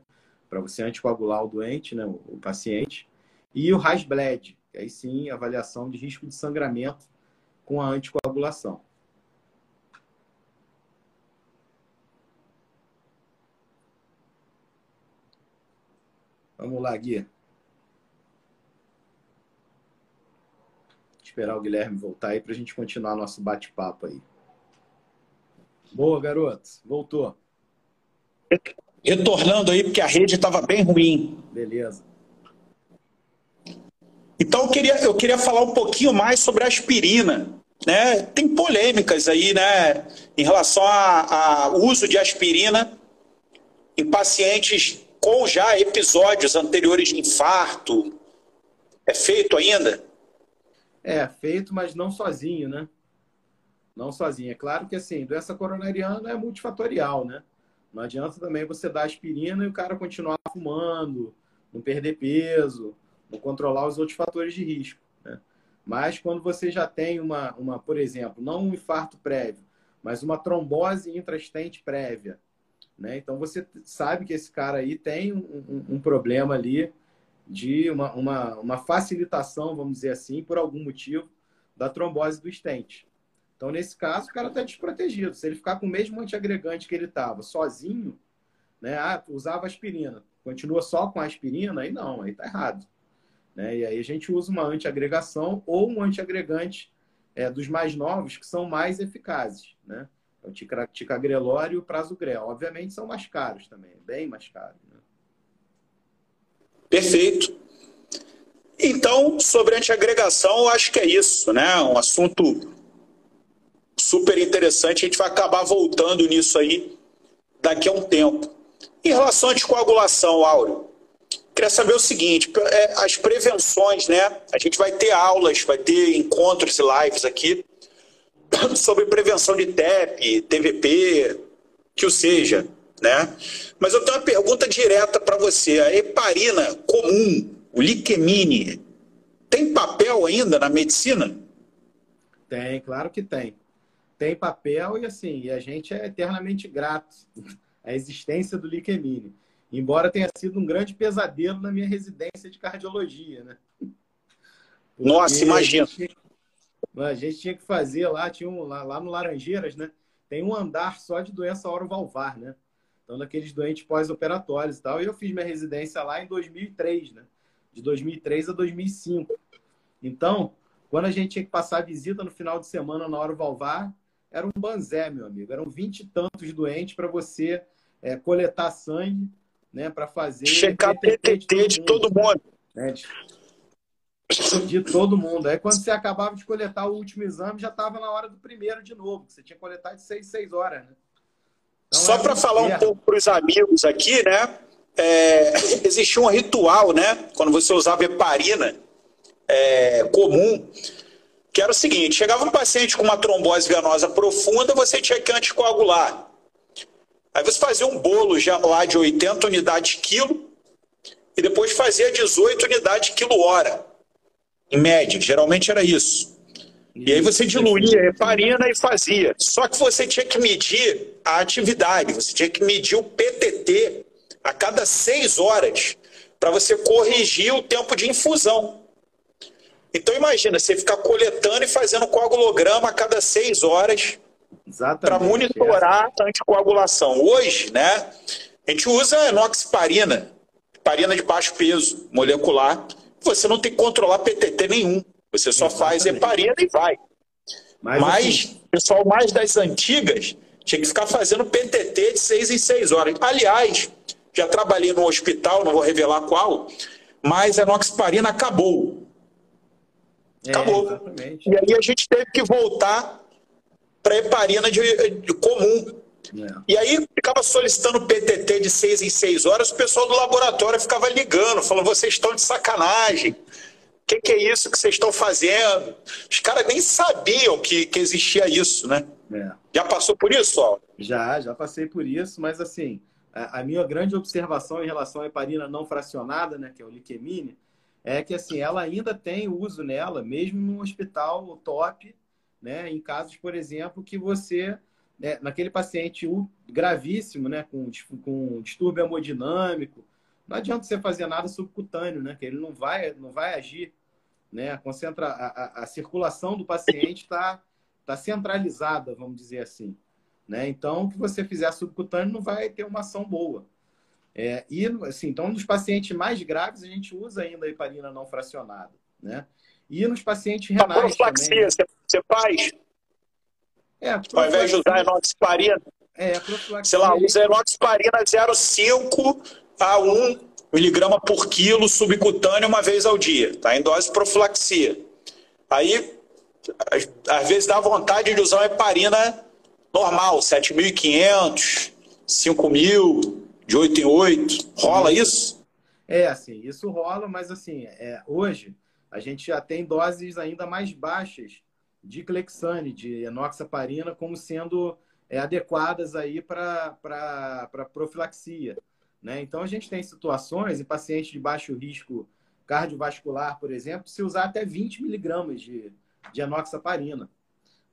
Para 0.50 0.62
você 0.62 0.84
anticoagular 0.84 1.44
o 1.44 1.48
doente, 1.48 1.96
né? 1.96 2.06
O, 2.06 2.38
paciente. 2.42 3.10
E 3.54 3.74
o 3.74 3.78
RASBLED, 3.78 4.58
aí 4.76 4.90
sim, 4.90 5.30
avaliação 5.30 5.90
de 5.90 5.98
risco 5.98 6.26
de 6.28 6.34
sangramento 6.34 7.06
com 7.66 7.82
a 7.82 7.88
anticoagulação. 7.90 8.82
Vamos 16.58 16.82
lá, 16.82 16.96
Gui. 16.98 17.26
Esperar 21.24 21.56
o 21.56 21.62
Guilherme 21.62 21.98
voltar 21.98 22.30
aí 22.30 22.42
para 22.42 22.52
a 22.52 22.56
gente 22.56 22.74
continuar 22.74 23.16
nosso 23.16 23.42
bate-papo 23.42 24.08
aí. 24.08 24.22
Boa, 25.92 26.20
garoto. 26.22 26.70
Voltou. 26.86 27.36
Retornando 29.04 29.72
aí, 29.72 29.84
porque 29.84 30.02
a 30.02 30.08
rede 30.08 30.36
estava 30.36 30.62
bem 30.62 30.84
ruim. 30.84 31.38
Beleza. 31.52 32.04
Então 34.40 34.64
eu 34.64 34.70
queria, 34.70 34.98
eu 35.00 35.16
queria 35.16 35.38
falar 35.38 35.62
um 35.62 35.74
pouquinho 35.74 36.14
mais 36.14 36.40
sobre 36.40 36.64
a 36.64 36.68
aspirina. 36.68 37.58
Né? 37.86 38.24
Tem 38.24 38.48
polêmicas 38.48 39.28
aí, 39.28 39.54
né? 39.54 40.08
Em 40.38 40.44
relação 40.44 40.84
ao 40.84 41.76
uso 41.82 42.08
de 42.08 42.18
aspirina 42.18 42.98
em 43.96 44.10
pacientes 44.10 45.06
com 45.20 45.48
já 45.48 45.80
episódios 45.80 46.56
anteriores 46.56 47.10
de 47.10 47.20
infarto. 47.20 48.14
É 49.06 49.14
feito 49.14 49.58
ainda? 49.58 50.04
É, 51.04 51.28
feito, 51.28 51.74
mas 51.74 51.96
não 51.96 52.12
sozinho, 52.12 52.68
né? 52.68 52.88
Não 53.98 54.12
sozinha. 54.12 54.52
É 54.52 54.56
claro 54.56 54.88
que 54.88 54.96
assim, 54.96 55.26
doença 55.26 55.56
coronariana 55.56 56.30
é 56.30 56.36
multifatorial, 56.36 57.26
né? 57.26 57.44
Não 57.92 58.04
adianta 58.04 58.40
também 58.40 58.64
você 58.64 58.88
dar 58.88 59.06
aspirina 59.06 59.66
e 59.66 59.68
o 59.68 59.74
cara 59.74 59.96
continuar 59.96 60.38
fumando, 60.54 61.34
não 61.74 61.82
perder 61.82 62.18
peso, 62.18 62.96
não 63.30 63.40
controlar 63.40 63.88
os 63.88 63.98
outros 63.98 64.16
fatores 64.16 64.54
de 64.54 64.64
risco. 64.64 65.02
Né? 65.26 65.42
Mas 65.84 66.20
quando 66.20 66.44
você 66.44 66.70
já 66.70 66.86
tem 66.86 67.20
uma, 67.20 67.56
uma, 67.56 67.80
por 67.80 67.98
exemplo, 67.98 68.44
não 68.44 68.66
um 68.66 68.74
infarto 68.74 69.18
prévio, 69.18 69.66
mas 70.04 70.22
uma 70.22 70.38
trombose 70.38 71.18
intrastente 71.18 71.82
prévia, 71.84 72.40
né? 72.98 73.18
Então 73.18 73.40
você 73.40 73.66
sabe 73.84 74.26
que 74.26 74.34
esse 74.34 74.52
cara 74.52 74.78
aí 74.78 74.96
tem 74.96 75.34
um, 75.34 75.64
um, 75.68 75.96
um 75.96 76.00
problema 76.00 76.54
ali 76.54 76.94
de 77.48 77.90
uma, 77.90 78.14
uma, 78.14 78.60
uma 78.60 78.78
facilitação, 78.78 79.76
vamos 79.76 79.94
dizer 79.94 80.12
assim, 80.12 80.44
por 80.44 80.58
algum 80.58 80.84
motivo, 80.84 81.30
da 81.76 81.90
trombose 81.90 82.42
do 82.42 82.50
estente. 82.50 83.07
Então, 83.58 83.72
nesse 83.72 83.98
caso, 83.98 84.30
o 84.30 84.34
cara 84.34 84.50
está 84.50 84.62
desprotegido. 84.62 85.34
Se 85.34 85.48
ele 85.48 85.56
ficar 85.56 85.78
com 85.78 85.88
o 85.88 85.90
mesmo 85.90 86.22
antiagregante 86.22 86.88
que 86.88 86.94
ele 86.94 87.06
estava, 87.06 87.42
sozinho, 87.42 88.18
né? 88.80 88.96
Ah, 88.98 89.24
usava 89.28 89.66
aspirina, 89.66 90.24
continua 90.44 90.82
só 90.84 91.08
com 91.08 91.20
aspirina, 91.20 91.82
aí 91.82 91.92
não, 91.92 92.22
aí 92.22 92.34
tá 92.34 92.46
errado. 92.46 92.88
Né? 93.56 93.78
E 93.78 93.86
aí 93.86 94.00
a 94.00 94.04
gente 94.04 94.32
usa 94.32 94.52
uma 94.52 94.64
antiagregação 94.64 95.64
ou 95.66 95.90
um 95.90 96.04
antiagregante 96.04 96.94
é, 97.36 97.50
dos 97.50 97.68
mais 97.68 97.96
novos 97.96 98.38
que 98.38 98.46
são 98.46 98.70
mais 98.70 99.00
eficazes, 99.00 99.76
né? 99.86 100.08
É 100.44 100.48
o 100.48 100.88
ticagrelor 100.94 101.72
e 101.72 101.78
o 101.78 101.82
prasugrel. 101.82 102.44
Obviamente 102.44 102.94
são 102.94 103.08
mais 103.08 103.26
caros 103.26 103.68
também, 103.68 103.92
bem 104.06 104.28
mais 104.28 104.48
caros. 104.48 104.80
Né? 104.88 105.00
Perfeito. 106.88 107.60
Então, 108.80 109.40
sobre 109.40 109.76
antiagregação, 109.76 110.56
eu 110.60 110.70
acho 110.70 110.92
que 110.92 111.00
é 111.00 111.06
isso, 111.06 111.52
né? 111.52 111.82
Um 111.82 111.98
assunto 111.98 112.77
super 114.00 114.38
interessante. 114.38 115.06
A 115.06 115.08
gente 115.08 115.18
vai 115.18 115.28
acabar 115.28 115.64
voltando 115.64 116.28
nisso 116.28 116.58
aí 116.58 116.98
daqui 117.62 117.90
a 117.90 117.92
um 117.92 118.02
tempo. 118.02 118.50
Em 119.04 119.10
relação 119.10 119.50
à 119.50 119.52
anticoagulação, 119.52 120.46
Áureo, 120.46 120.90
queria 121.56 121.70
saber 121.70 121.94
o 121.94 122.00
seguinte: 122.00 122.52
é, 122.56 122.94
as 123.04 123.18
prevenções, 123.18 124.08
né? 124.08 124.38
A 124.52 124.58
gente 124.58 124.78
vai 124.78 124.92
ter 124.92 125.12
aulas, 125.12 125.62
vai 125.64 125.78
ter 125.78 126.16
encontros 126.16 126.78
e 126.78 126.84
lives 126.84 127.26
aqui 127.26 127.66
sobre 128.76 129.06
prevenção 129.06 129.56
de 129.56 129.68
TEP, 129.68 130.42
TVP, 130.42 131.40
que 131.96 132.06
o 132.06 132.12
seja, 132.12 132.68
né? 133.02 133.36
Mas 133.80 133.94
eu 133.94 134.04
tenho 134.04 134.18
uma 134.18 134.24
pergunta 134.24 134.68
direta 134.68 135.20
para 135.20 135.38
você. 135.38 135.80
A 135.80 135.94
heparina 135.94 136.76
comum, 136.86 137.56
o 137.72 137.82
liquemine, 137.82 138.82
tem 139.50 139.74
papel 139.74 140.26
ainda 140.26 140.60
na 140.60 140.70
medicina? 140.70 141.36
Tem, 142.50 142.80
claro 142.82 143.10
que 143.10 143.22
tem. 143.22 143.56
Tem 144.18 144.36
papel 144.36 144.98
e 144.98 145.06
assim, 145.06 145.42
e 145.42 145.52
a 145.52 145.60
gente 145.60 145.94
é 145.94 146.06
eternamente 146.06 146.68
grato 146.68 147.16
à 147.84 147.94
existência 147.94 148.58
do 148.58 148.68
liquemine. 148.68 149.36
Embora 149.72 150.12
tenha 150.12 150.30
sido 150.38 150.60
um 150.60 150.66
grande 150.66 150.94
pesadelo 150.94 151.62
na 151.62 151.72
minha 151.72 151.88
residência 151.88 152.50
de 152.50 152.58
cardiologia, 152.58 153.44
né? 153.44 153.58
Porque 154.96 155.12
Nossa, 155.12 155.44
imagina. 155.44 155.84
A 155.84 155.88
gente, 155.88 156.18
a 156.98 157.14
gente, 157.14 157.38
tinha 157.40 157.54
que 157.56 157.64
fazer 157.64 158.08
lá, 158.08 158.30
tinha 158.30 158.50
um, 158.50 158.64
lá, 158.64 158.82
lá 158.82 159.00
no 159.00 159.12
Laranjeiras, 159.12 159.76
né? 159.76 159.92
Tem 160.28 160.44
um 160.44 160.56
andar 160.56 161.00
só 161.00 161.22
de 161.22 161.32
doença 161.32 161.70
orovalvar, 161.70 162.38
né? 162.38 162.56
Então, 163.04 163.18
daqueles 163.18 163.54
doentes 163.54 163.84
pós-operatórios 163.84 164.80
e 164.80 164.82
tal. 164.82 165.02
E 165.02 165.06
eu 165.06 165.14
fiz 165.14 165.32
minha 165.32 165.46
residência 165.46 166.02
lá 166.02 166.22
em 166.22 166.28
2003, 166.28 167.14
né? 167.14 167.26
De 167.72 167.82
2003 167.82 168.50
a 168.50 168.54
2005. 168.54 169.40
Então, 170.02 170.56
quando 170.90 171.06
a 171.06 171.12
gente 171.12 171.34
tinha 171.34 171.46
que 171.46 171.52
passar 171.52 171.78
a 171.78 171.86
visita 171.86 172.24
no 172.24 172.32
final 172.32 172.60
de 172.60 172.66
semana 172.66 173.08
na 173.08 173.18
hora 173.18 173.36
Valvar, 173.36 173.94
era 174.32 174.46
um 174.46 174.52
banzé, 174.58 175.10
meu 175.10 175.26
amigo. 175.26 175.52
Eram 175.52 175.70
vinte 175.70 176.02
e 176.02 176.06
tantos 176.06 176.54
doentes 176.54 176.96
para 176.96 177.08
você 177.08 177.64
é, 178.02 178.16
coletar 178.16 178.72
sangue, 178.72 179.30
né? 179.72 179.90
Para 179.90 180.08
fazer. 180.08 180.46
Checar 180.46 180.98
PTT 181.00 181.68
de 181.68 181.82
todo 181.82 182.14
mundo. 182.14 182.42
Né? 182.76 182.92
De, 182.92 183.08
de 184.68 184.82
todo 184.82 185.18
mundo. 185.18 185.48
Aí 185.48 185.58
quando 185.58 185.82
você 185.82 185.92
acabava 185.92 186.36
de 186.36 186.46
coletar 186.46 186.88
o 186.88 186.96
último 186.96 187.24
exame, 187.24 187.60
já 187.60 187.70
estava 187.70 188.00
na 188.00 188.12
hora 188.12 188.30
do 188.30 188.38
primeiro 188.38 188.84
de 188.84 188.94
novo. 188.94 189.26
Você 189.28 189.42
tinha 189.42 189.56
que 189.56 189.62
coletar 189.62 189.94
de 189.94 190.02
seis, 190.02 190.28
seis 190.28 190.52
horas, 190.52 190.86
né? 190.86 190.96
Então, 191.88 192.02
Só 192.02 192.18
para 192.18 192.36
falar 192.36 192.64
um 192.64 192.78
pouco 192.78 193.02
para 193.02 193.18
os 193.18 193.28
amigos 193.28 193.86
aqui, 193.86 194.24
né? 194.24 194.60
É, 194.98 195.54
existia 195.88 196.22
um 196.22 196.28
ritual, 196.28 196.92
né? 196.92 197.30
Quando 197.36 197.52
você 197.52 197.72
usava 197.74 198.04
heparina 198.04 198.76
é, 199.48 200.04
comum, 200.06 200.70
que 201.58 201.62
era 201.64 201.72
o 201.72 201.76
seguinte: 201.76 202.14
chegava 202.14 202.46
um 202.46 202.52
paciente 202.52 202.96
com 202.96 203.02
uma 203.02 203.18
trombose 203.18 203.68
venosa 203.68 204.08
profunda, 204.08 204.76
você 204.76 205.02
tinha 205.02 205.20
que 205.20 205.32
anticoagular. 205.32 206.28
Aí 207.34 207.44
você 207.44 207.58
fazia 207.58 207.88
um 207.88 207.98
bolo 207.98 208.40
já 208.40 208.60
lá 208.60 208.86
de 208.86 208.96
80 208.96 209.48
unidades 209.48 209.96
quilo 210.00 210.52
e 211.36 211.42
depois 211.42 211.72
fazia 211.72 212.12
18 212.12 212.64
unidades 212.64 213.10
quilo 213.10 213.40
hora, 213.40 213.84
em 214.70 214.78
média. 214.78 215.20
Geralmente 215.20 215.72
era 215.72 215.82
isso. 215.82 216.38
E 216.94 217.12
aí 217.12 217.22
você 217.22 217.44
diluía 217.44 218.02
a 218.02 218.06
heparina 218.06 218.70
e 218.70 218.76
fazia. 218.76 219.34
Só 219.40 219.68
que 219.68 219.80
você 219.80 220.06
tinha 220.06 220.28
que 220.28 220.38
medir 220.38 221.16
a 221.26 221.40
atividade, 221.40 222.14
você 222.14 222.36
tinha 222.36 222.50
que 222.52 222.64
medir 222.64 222.98
o 222.98 223.04
PTT 223.04 224.06
a 224.44 224.54
cada 224.54 224.86
seis 224.86 225.40
horas 225.40 225.98
para 226.40 226.52
você 226.52 226.78
corrigir 226.78 227.52
o 227.52 227.64
tempo 227.64 227.96
de 227.96 228.08
infusão. 228.08 228.87
Então 229.94 230.16
imagina, 230.16 230.60
você 230.60 230.76
ficar 230.76 230.98
coletando 230.98 231.64
e 231.64 231.68
fazendo 231.68 232.08
coagulograma 232.08 232.90
a 232.90 232.94
cada 232.94 233.22
seis 233.22 233.64
horas 233.64 234.20
para 235.00 235.20
monitorar 235.20 236.12
a 236.20 236.24
anticoagulação. 236.24 237.22
Hoje, 237.24 237.72
né, 237.72 238.10
a 238.68 238.72
gente 238.72 238.88
usa 238.90 239.30
enoxiparina, 239.30 240.32
heparina 240.76 241.16
de 241.16 241.24
baixo 241.24 241.54
peso 241.56 242.08
molecular. 242.12 242.86
Você 243.22 243.48
não 243.48 243.60
tem 243.60 243.72
que 243.72 243.78
controlar 243.78 244.20
PTT 244.20 244.68
nenhum. 244.68 245.04
Você 245.32 245.52
só 245.52 245.68
Exatamente. 245.68 245.78
faz 245.78 246.06
heparina 246.06 246.54
e 246.60 246.68
vai. 246.68 246.98
Mas, 247.82 248.02
Mas 248.02 248.26
assim... 248.26 248.62
pessoal 248.72 249.06
mais 249.06 249.32
das 249.32 249.56
antigas 249.58 250.36
tinha 250.64 250.82
que 250.82 250.88
ficar 250.88 251.08
fazendo 251.08 251.46
PTT 251.46 252.14
de 252.14 252.20
seis 252.20 252.52
em 252.52 252.58
seis 252.58 252.92
horas. 252.92 253.16
Aliás, 253.22 253.90
já 254.34 254.48
trabalhei 254.48 254.92
no 254.92 255.08
hospital, 255.08 255.64
não 255.64 255.72
vou 255.72 255.82
revelar 255.82 256.22
qual, 256.22 256.68
mas 257.22 257.58
a 257.58 257.64
enoxiparina 257.64 258.30
acabou. 258.30 259.07
É, 260.46 260.52
Acabou. 260.52 260.86
Exatamente. 260.86 261.50
E 261.50 261.56
aí 261.56 261.78
a 261.78 261.82
gente 261.82 262.08
teve 262.08 262.26
que 262.26 262.44
voltar 262.44 263.24
para 264.02 264.18
heparina 264.18 264.72
de, 264.72 264.82
de 265.10 265.34
comum. 265.34 266.02
É. 266.36 266.62
E 266.68 266.78
aí 266.78 267.08
ficava 267.16 267.42
solicitando 267.42 268.06
PTT 268.06 268.60
de 268.60 268.70
seis 268.70 269.02
em 269.02 269.10
seis 269.10 269.46
horas, 269.46 269.72
o 269.72 269.76
pessoal 269.76 270.08
do 270.08 270.16
laboratório 270.16 270.80
ficava 270.80 271.10
ligando, 271.10 271.64
falando, 271.64 271.86
vocês 271.86 272.14
estão 272.14 272.36
de 272.36 272.42
sacanagem. 272.42 273.32
O 273.32 273.36
que, 274.08 274.22
que, 274.22 274.32
é 274.32 274.52
isso 274.52 274.70
que 274.70 274.78
vocês 274.78 274.96
estão 274.96 275.12
fazendo? 275.12 275.96
Os 276.30 276.40
caras 276.40 276.66
nem 276.68 276.80
sabiam 276.80 277.60
que, 277.60 277.86
que 277.86 278.00
existia 278.00 278.48
isso, 278.48 278.88
né? 278.88 279.06
É. 279.32 279.52
Já 279.74 279.84
passou 279.84 280.16
por 280.16 280.34
isso, 280.34 280.62
ó? 280.62 280.80
Já, 280.98 281.42
já 281.42 281.54
passei 281.54 281.88
por 281.88 282.06
isso, 282.06 282.40
mas 282.40 282.62
assim, 282.62 283.02
a, 283.34 283.60
a 283.60 283.64
minha 283.64 283.84
grande 283.84 284.16
observação 284.16 284.82
em 284.82 284.88
relação 284.88 285.22
à 285.22 285.26
heparina 285.26 285.68
não 285.68 285.86
fracionada, 285.86 286.58
né, 286.58 286.72
que 286.74 286.82
é 286.82 286.86
o 286.86 286.90
liquemine, 286.90 287.58
é 288.10 288.24
que 288.24 288.34
assim 288.34 288.60
ela 288.62 288.82
ainda 288.82 289.14
tem 289.14 289.50
uso 289.50 289.84
nela, 289.84 290.24
mesmo 290.24 290.60
no 290.60 290.82
hospital 290.82 291.58
top, 291.58 292.16
né? 292.62 292.90
Em 292.90 293.02
casos, 293.02 293.36
por 293.36 293.54
exemplo, 293.54 294.02
que 294.02 294.18
você 294.18 294.80
né, 295.20 295.38
naquele 295.42 295.70
paciente 295.70 296.26
gravíssimo, 296.70 297.50
né, 297.50 297.64
com, 297.64 297.92
com 298.24 298.62
distúrbio 298.62 299.04
hemodinâmico, 299.04 300.06
não 300.48 300.56
adianta 300.56 300.84
você 300.84 300.98
fazer 300.98 301.28
nada 301.28 301.50
subcutâneo, 301.50 302.24
né? 302.24 302.34
Que 302.40 302.46
ele 302.46 302.58
não 302.58 302.74
vai, 302.74 303.14
não 303.14 303.30
vai 303.30 303.56
agir, 303.56 303.94
né? 304.50 304.72
A, 304.72 304.78
concentra, 304.78 305.28
a, 305.28 305.48
a, 305.48 305.84
a 305.84 305.86
circulação 305.86 306.58
do 306.58 306.64
paciente 306.64 307.24
está 307.24 307.62
tá 308.06 308.16
centralizada, 308.16 309.14
vamos 309.16 309.36
dizer 309.36 309.60
assim, 309.60 309.98
né? 310.48 310.66
Então, 310.70 311.04
o 311.04 311.10
que 311.10 311.18
você 311.18 311.44
fizer 311.44 311.74
subcutâneo 311.74 312.32
não 312.32 312.42
vai 312.42 312.70
ter 312.70 312.86
uma 312.86 313.02
ação 313.02 313.26
boa. 313.26 313.66
É, 314.38 314.64
e, 314.70 314.86
assim, 315.08 315.30
então, 315.30 315.50
nos 315.50 315.66
pacientes 315.66 316.16
mais 316.16 316.42
graves, 316.44 316.84
a 316.84 316.88
gente 316.88 317.16
usa 317.16 317.42
ainda 317.42 317.66
a 317.66 317.70
heparina 317.70 318.12
não 318.12 318.28
fracionada, 318.28 318.92
né? 319.22 319.48
E 319.90 320.08
nos 320.08 320.22
pacientes 320.22 320.70
renais 320.70 320.92
a 320.92 321.02
profilaxia, 321.02 321.68
também. 321.70 321.88
Você 322.08 322.22
faz? 322.32 322.72
É, 324.00 324.12
Ao 324.12 324.48
invés 324.48 324.70
de 324.70 324.76
usar 324.76 325.00
enoxaparina? 325.00 325.82
É, 326.14 326.40
profilaxia. 326.40 327.00
Sei 327.00 327.00
lá, 327.00 327.16
usa 327.16 327.44
enoxaparina 327.46 328.20
0,5 328.24 329.58
a 329.80 330.00
1 330.00 330.40
miligrama 330.72 331.20
por 331.20 331.48
quilo 331.48 331.90
subcutâneo 331.90 332.68
uma 332.68 332.84
vez 332.84 333.08
ao 333.08 333.18
dia, 333.18 333.58
tá? 333.58 333.76
Em 333.76 333.82
dose 333.82 334.12
profilaxia. 334.12 335.04
Aí, 335.68 336.16
às 337.28 337.50
vezes 337.50 337.66
dá 337.66 337.80
vontade 337.80 338.36
de 338.36 338.40
usar 338.42 338.58
uma 338.58 338.66
heparina 338.66 339.44
normal, 339.92 340.40
7.500, 340.40 341.92
5.000, 342.28 343.47
de 343.68 343.76
8 343.76 344.00
em 344.00 344.06
8? 344.06 344.74
Rola 344.78 345.12
isso? 345.12 345.68
É, 346.08 346.28
assim, 346.28 346.62
isso 346.64 346.90
rola, 346.90 347.28
mas 347.28 347.52
assim, 347.52 347.84
é, 347.84 348.24
hoje 348.26 348.74
a 349.12 349.20
gente 349.20 349.48
já 349.48 349.60
tem 349.60 349.84
doses 349.84 350.38
ainda 350.38 350.66
mais 350.66 350.94
baixas 350.94 351.62
de 352.02 352.24
Clexane, 352.24 352.94
de 352.94 353.26
enoxaparina, 353.26 354.16
como 354.16 354.38
sendo 354.38 354.98
é, 355.30 355.38
adequadas 355.40 356.16
aí 356.16 356.42
para 356.42 356.98
profilaxia. 357.94 358.78
Né? 359.22 359.42
Então, 359.42 359.62
a 359.62 359.68
gente 359.68 359.90
tem 359.90 360.02
situações 360.02 360.80
em 360.80 360.86
pacientes 360.86 361.32
de 361.32 361.40
baixo 361.40 361.76
risco 361.76 362.26
cardiovascular, 362.66 363.60
por 363.60 363.72
exemplo, 363.72 364.08
se 364.08 364.24
usar 364.24 364.46
até 364.46 364.64
20 364.64 365.04
miligramas 365.04 365.60
de, 365.60 365.92
de 366.32 366.40
enoxaparina. 366.40 367.30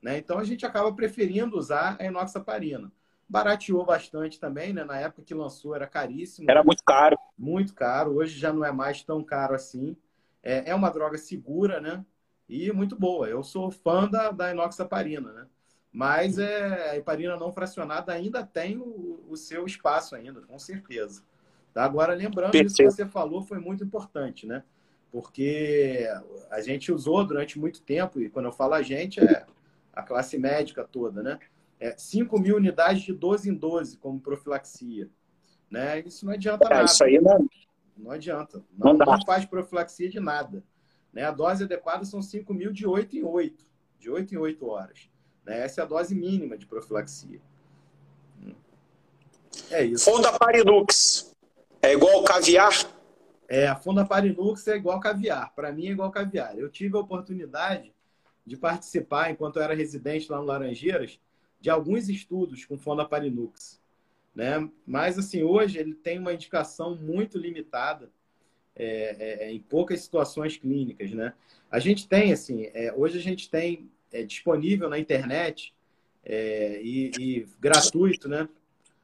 Né? 0.01 0.19
Então, 0.19 0.39
a 0.39 0.45
gente 0.45 0.65
acaba 0.65 0.93
preferindo 0.93 1.57
usar 1.57 1.97
a 1.99 2.05
enoxaparina 2.05 2.89
barateou 3.27 3.83
bastante 3.85 4.39
também, 4.39 4.73
né? 4.73 4.83
Na 4.83 4.97
época 4.97 5.23
que 5.23 5.33
lançou 5.33 5.75
era 5.75 5.87
caríssimo. 5.87 6.49
Era 6.49 6.63
muito 6.63 6.83
caro. 6.83 7.17
Muito 7.37 7.73
caro. 7.73 8.15
Hoje 8.15 8.37
já 8.37 8.53
não 8.53 8.63
é 8.63 8.71
mais 8.71 9.03
tão 9.03 9.23
caro 9.23 9.55
assim. 9.55 9.97
É, 10.43 10.69
é 10.69 10.75
uma 10.75 10.89
droga 10.89 11.17
segura, 11.17 11.81
né? 11.81 12.05
E 12.47 12.71
muito 12.71 12.95
boa. 12.95 13.27
Eu 13.27 13.43
sou 13.43 13.71
fã 13.71 14.07
da, 14.07 14.31
da 14.31 14.51
enoxaparina, 14.51 15.33
né? 15.33 15.47
Mas 15.91 16.37
é, 16.37 16.91
a 16.91 16.97
heparina 16.97 17.37
não 17.37 17.51
fracionada 17.51 18.11
ainda 18.11 18.45
tem 18.45 18.77
o, 18.77 19.25
o 19.29 19.37
seu 19.37 19.65
espaço 19.65 20.13
ainda, 20.13 20.41
com 20.41 20.59
certeza. 20.59 21.23
Tá? 21.73 21.85
Agora, 21.85 22.13
lembrando, 22.13 22.51
Perfeito. 22.51 22.67
isso 22.67 22.83
que 22.83 22.91
você 22.91 23.05
falou 23.05 23.41
foi 23.41 23.59
muito 23.59 23.83
importante, 23.83 24.45
né? 24.45 24.63
Porque 25.09 26.05
a 26.51 26.59
gente 26.59 26.91
usou 26.91 27.23
durante 27.23 27.57
muito 27.57 27.81
tempo, 27.81 28.19
e 28.19 28.29
quando 28.29 28.45
eu 28.45 28.51
falo 28.51 28.73
a 28.73 28.81
gente, 28.81 29.21
é 29.21 29.45
a 29.93 30.03
classe 30.03 30.37
médica 30.37 30.83
toda, 30.83 31.23
né? 31.23 31.39
É, 31.79 31.95
5 31.97 32.39
mil 32.39 32.55
unidades 32.55 33.03
de 33.03 33.13
12 33.13 33.49
em 33.49 33.53
12 33.53 33.97
como 33.97 34.19
profilaxia. 34.19 35.09
Né? 35.69 35.99
Isso 36.01 36.25
não 36.25 36.33
adianta 36.33 36.65
é, 36.65 36.69
nada. 36.69 36.85
Isso 36.85 37.03
aí 37.03 37.19
não, 37.19 37.49
não 37.97 38.11
adianta. 38.11 38.63
Não, 38.77 38.93
não, 38.93 39.05
não, 39.05 39.25
faz 39.25 39.45
profilaxia 39.45 40.09
de 40.09 40.19
nada. 40.19 40.63
Né? 41.11 41.23
A 41.23 41.31
dose 41.31 41.63
adequada 41.63 42.05
são 42.05 42.21
5 42.21 42.53
mil 42.53 42.71
de 42.71 42.85
8 42.87 43.17
em 43.17 43.23
8, 43.23 43.65
de 43.99 44.09
8 44.09 44.33
em 44.33 44.37
8 44.37 44.65
horas. 44.67 45.09
Né? 45.45 45.61
Essa 45.61 45.81
é 45.81 45.83
a 45.83 45.87
dose 45.87 46.15
mínima 46.15 46.57
de 46.57 46.65
profilaxia. 46.65 47.41
É 49.69 49.83
isso. 49.83 50.05
Fondaparinux 50.05 51.33
é 51.81 51.93
igual 51.93 52.23
caviar? 52.23 52.73
É, 53.47 53.67
a 53.67 53.75
Fondaparinux 53.75 54.67
é 54.67 54.75
igual 54.75 54.99
caviar. 54.99 55.53
Para 55.55 55.71
mim 55.71 55.87
é 55.87 55.91
igual 55.91 56.11
caviar. 56.11 56.57
Eu 56.57 56.69
tive 56.69 56.97
a 56.97 56.99
oportunidade 56.99 57.93
de 58.45 58.57
participar, 58.57 59.31
enquanto 59.31 59.57
eu 59.57 59.63
era 59.63 59.73
residente 59.73 60.31
lá 60.31 60.37
no 60.37 60.45
Laranjeiras, 60.45 61.19
de 61.65 61.71
alguns 61.71 62.09
estudos 62.09 62.63
com 62.63 62.77
Fondaparinux. 62.77 63.81
Né? 64.35 64.69
Mas, 64.85 65.17
assim, 65.17 65.41
hoje 65.41 65.79
ele 65.79 65.95
tem 65.95 66.19
uma 66.19 66.31
indicação 66.31 66.95
muito 66.95 67.39
limitada 67.39 68.11
é, 68.75 68.85
é, 68.85 69.45
é, 69.45 69.51
em 69.51 69.59
poucas 69.59 70.01
situações 70.01 70.57
clínicas, 70.57 71.09
né? 71.11 71.33
A 71.71 71.79
gente 71.79 72.07
tem, 72.07 72.31
assim, 72.31 72.69
é, 72.71 72.93
hoje 72.95 73.17
a 73.17 73.21
gente 73.21 73.49
tem 73.49 73.89
é, 74.13 74.21
disponível 74.21 74.87
na 74.87 74.99
internet 74.99 75.73
é, 76.23 76.79
e, 76.83 77.11
e, 77.19 77.47
gratuito, 77.59 78.29
né? 78.29 78.47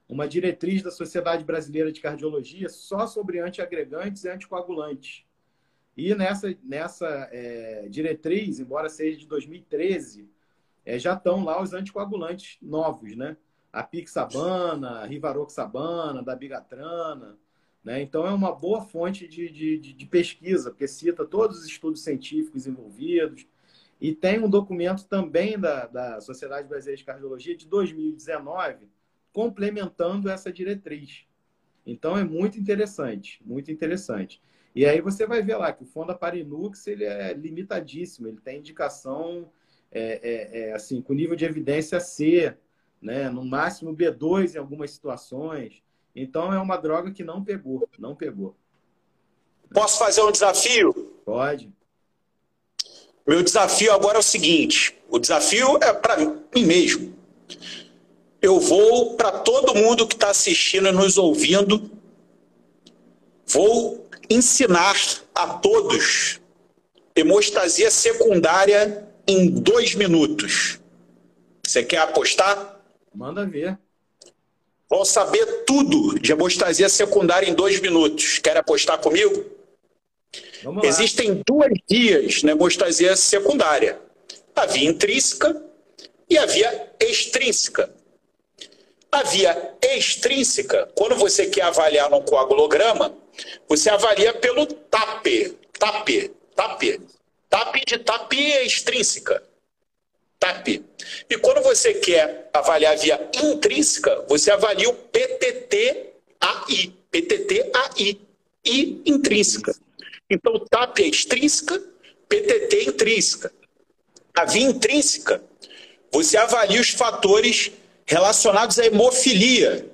Uma 0.08 0.28
diretriz 0.28 0.84
da 0.84 0.92
Sociedade 0.92 1.44
Brasileira 1.44 1.92
de 1.92 2.00
Cardiologia 2.00 2.70
só 2.70 3.08
sobre 3.08 3.40
antiagregantes 3.40 4.24
e 4.24 4.30
anticoagulantes. 4.30 5.24
E 5.98 6.14
nessa, 6.14 6.56
nessa 6.64 7.28
diretriz, 7.90 8.60
embora 8.60 8.88
seja 8.88 9.18
de 9.18 9.26
2013, 9.26 10.30
já 10.86 11.14
estão 11.14 11.44
lá 11.44 11.62
os 11.62 11.74
anticoagulantes 11.74 12.58
novos, 12.62 13.16
né? 13.16 13.38
A 13.72 13.84
Pixabana, 13.84 15.00
a 15.00 15.06
Rivaroxabana, 15.06 16.22
da 16.24 16.36
Bigatrana, 16.36 17.38
né? 17.84 18.02
Então, 18.02 18.26
é 18.26 18.32
uma 18.32 18.54
boa 18.54 18.82
fonte 18.82 19.28
de, 19.28 19.50
de, 19.50 19.78
de, 19.94 20.06
pesquisa, 20.06 20.70
porque 20.70 20.88
cita 20.88 21.26
todos 21.26 21.60
os 21.60 21.66
estudos 21.66 22.04
científicos 22.04 22.68
envolvidos. 22.68 23.46
E 24.00 24.14
tem 24.14 24.40
um 24.40 24.50
documento 24.50 25.06
também 25.06 25.60
da, 25.60 25.86
da 25.88 26.22
Sociedade 26.22 26.68
Brasileira 26.68 26.98
de 26.98 27.04
Cardiologia 27.04 27.56
de 27.56 27.68
2019, 27.68 28.88
complementando 29.32 30.30
essa 30.30 30.52
diretriz. 30.52 31.26
Então, 31.86 32.18
é 32.18 32.24
muito 32.24 32.60
interessante, 32.60 33.42
muito 33.46 33.72
interessante. 33.72 34.42
E 34.76 34.86
aí 34.86 35.02
você 35.02 35.26
vai 35.26 35.42
ver 35.42 35.58
lá 35.58 35.74
que 35.74 35.84
o 35.84 35.86
Fundo 35.86 36.16
Parinux 36.16 36.88
ele 36.88 37.04
é 37.04 37.34
limitadíssimo, 37.34 38.28
ele 38.28 38.40
tem 38.40 38.60
indicação 38.60 39.50
é, 39.92 40.20
é, 40.24 40.60
é, 40.60 40.74
assim, 40.74 41.02
com 41.02 41.14
nível 41.14 41.36
de 41.36 41.46
evidência 41.46 42.00
C, 42.00 42.56
né? 43.02 43.30
no 43.30 43.44
máximo 43.44 43.96
B2 43.96 44.56
em 44.56 44.58
algumas 44.58 44.92
situações. 44.92 45.82
Então 46.16 46.54
é 46.54 46.60
uma 46.60 46.78
droga 46.78 47.12
que 47.12 47.24
não 47.24 47.44
pegou, 47.44 47.88
não 48.00 48.16
pegou. 48.16 48.56
Posso 49.74 50.00
fazer 50.00 50.22
um 50.22 50.32
desafio? 50.32 50.94
Pode. 51.26 51.72
Meu 53.26 53.44
desafio 53.44 53.94
agora 53.94 54.18
é 54.18 54.20
o 54.20 54.24
seguinte: 54.24 54.98
o 55.10 55.20
desafio 55.20 55.78
é 55.82 55.94
para 55.94 56.18
mim 56.18 56.66
mesmo. 56.66 57.14
Eu 58.42 58.60
vou 58.60 59.16
para 59.16 59.32
todo 59.32 59.76
mundo 59.76 60.08
que 60.08 60.16
está 60.16 60.32
assistindo 60.32 60.88
e 60.88 60.92
nos 60.92 61.18
ouvindo, 61.18 61.92
vou 63.46 64.10
ensinar 64.30 64.96
a 65.36 65.48
todos 65.48 66.42
hemostasia 67.16 67.92
secundária 67.92 69.11
em 69.32 69.50
dois 69.50 69.96
minutos. 69.96 70.80
Você 71.66 71.84
quer 71.84 72.00
apostar? 72.00 72.80
Manda 73.14 73.46
ver 73.46 73.78
vão 74.92 75.06
saber 75.06 75.64
tudo 75.66 76.20
de 76.20 76.34
hemostasia 76.34 76.90
secundária 76.90 77.50
em 77.50 77.54
dois 77.54 77.80
minutos. 77.80 78.40
Quer 78.40 78.58
apostar 78.58 79.00
comigo? 79.00 79.46
Existem 80.84 81.42
duas 81.48 81.72
vias 81.90 82.44
na 82.44 82.52
hemostasia 82.52 83.16
secundária: 83.16 83.98
a 84.54 84.66
via 84.66 84.90
intrínseca 84.90 85.64
e 86.30 86.38
a 86.38 86.46
via 86.46 86.92
extrínseca. 87.00 87.90
A 89.10 89.24
via 89.24 89.76
extrínseca, 89.82 90.90
quando 90.96 91.16
você 91.16 91.46
quer 91.48 91.64
avaliar 91.64 92.10
no 92.10 92.22
coagulograma, 92.22 93.14
você 93.68 93.90
avalia 93.90 94.34
pelo 94.34 94.66
TAP, 94.66 95.26
TAP, 95.78 96.32
TAP, 96.56 97.02
TAP 97.52 97.76
de 97.86 98.00
TAP 98.00 98.34
extrínseca. 98.66 99.44
TAP. 100.40 100.82
E 101.30 101.38
quando 101.38 101.62
você 101.62 101.94
quer 101.96 102.50
avaliar 102.54 102.98
via 102.98 103.30
intrínseca, 103.44 104.26
você 104.30 104.50
avalia 104.50 104.90
o 104.90 104.94
PTT-AI. 104.94 106.94
PTT-AI. 107.12 108.22
I 108.64 109.02
intrínseca. 109.06 109.76
Então, 110.30 110.66
TAP 110.70 111.00
é 111.00 111.08
extrínseca, 111.08 111.78
PTT 112.30 112.76
é 112.78 112.84
intrínseca. 112.86 113.52
A 114.34 114.46
via 114.46 114.64
intrínseca, 114.64 115.44
você 116.10 116.38
avalia 116.38 116.80
os 116.80 116.92
fatores 116.92 117.70
relacionados 118.06 118.80
à 118.80 118.86
hemofilia. 118.86 119.86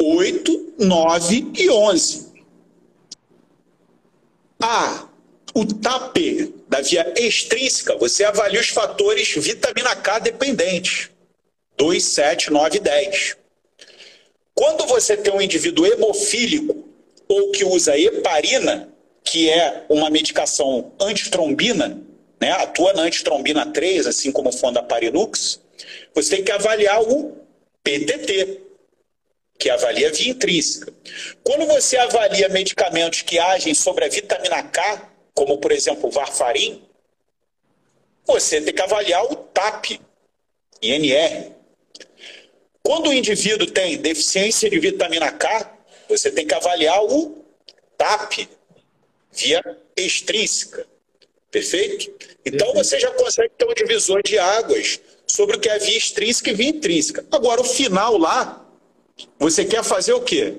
8, 0.00 0.74
9 0.78 1.52
e 1.54 1.70
11. 1.70 2.32
A 4.58 5.11
o 5.54 5.66
TAP 5.66 6.16
da 6.68 6.80
via 6.80 7.12
extrínseca, 7.16 7.96
você 7.96 8.24
avalia 8.24 8.60
os 8.60 8.68
fatores 8.68 9.34
vitamina 9.36 9.94
K 9.96 10.18
dependentes. 10.18 11.10
2, 11.76 12.02
7, 12.02 12.50
9 12.50 12.76
e 12.76 12.80
10. 12.80 13.36
Quando 14.54 14.86
você 14.86 15.16
tem 15.16 15.32
um 15.32 15.40
indivíduo 15.40 15.86
hemofílico 15.86 16.88
ou 17.28 17.50
que 17.50 17.64
usa 17.64 17.98
heparina, 17.98 18.88
que 19.24 19.48
é 19.48 19.84
uma 19.88 20.10
medicação 20.10 20.92
antitrombina, 21.00 22.00
né, 22.40 22.52
atua 22.52 22.92
na 22.92 23.02
antitrombina 23.02 23.66
3, 23.66 24.06
assim 24.06 24.30
como 24.30 24.50
o 24.50 24.52
Fondaparinux, 24.52 25.60
você 26.14 26.36
tem 26.36 26.44
que 26.44 26.52
avaliar 26.52 27.02
o 27.02 27.36
PTT, 27.82 28.60
que 29.58 29.70
avalia 29.70 30.12
via 30.12 30.30
intrínseca. 30.30 30.92
Quando 31.42 31.66
você 31.66 31.96
avalia 31.96 32.48
medicamentos 32.48 33.22
que 33.22 33.38
agem 33.38 33.74
sobre 33.74 34.04
a 34.04 34.08
vitamina 34.08 34.62
K, 34.62 35.11
como 35.34 35.58
por 35.58 35.72
exemplo 35.72 36.08
o 36.08 36.12
Varfarin, 36.12 36.82
você 38.26 38.60
tem 38.60 38.72
que 38.72 38.82
avaliar 38.82 39.24
o 39.24 39.36
TAP, 39.36 40.00
INR. 40.80 41.52
Quando 42.82 43.08
o 43.08 43.12
indivíduo 43.12 43.66
tem 43.70 43.98
deficiência 43.98 44.68
de 44.68 44.78
vitamina 44.78 45.30
K, 45.30 45.78
você 46.08 46.30
tem 46.30 46.46
que 46.46 46.54
avaliar 46.54 47.02
o 47.04 47.44
TAP, 47.96 48.48
via 49.32 49.62
extrínseca. 49.96 50.86
Perfeito? 51.50 52.10
Então 52.44 52.72
você 52.74 52.98
já 52.98 53.10
consegue 53.12 53.52
ter 53.56 53.68
um 53.68 53.74
divisor 53.74 54.22
de 54.22 54.38
águas 54.38 55.00
sobre 55.26 55.56
o 55.56 55.60
que 55.60 55.68
é 55.68 55.78
via 55.78 55.96
extrínseca 55.96 56.50
e 56.50 56.54
via 56.54 56.68
intrínseca. 56.68 57.24
Agora, 57.30 57.60
o 57.60 57.64
final 57.64 58.16
lá, 58.16 58.66
você 59.38 59.64
quer 59.64 59.84
fazer 59.84 60.12
o 60.12 60.22
quê? 60.22 60.54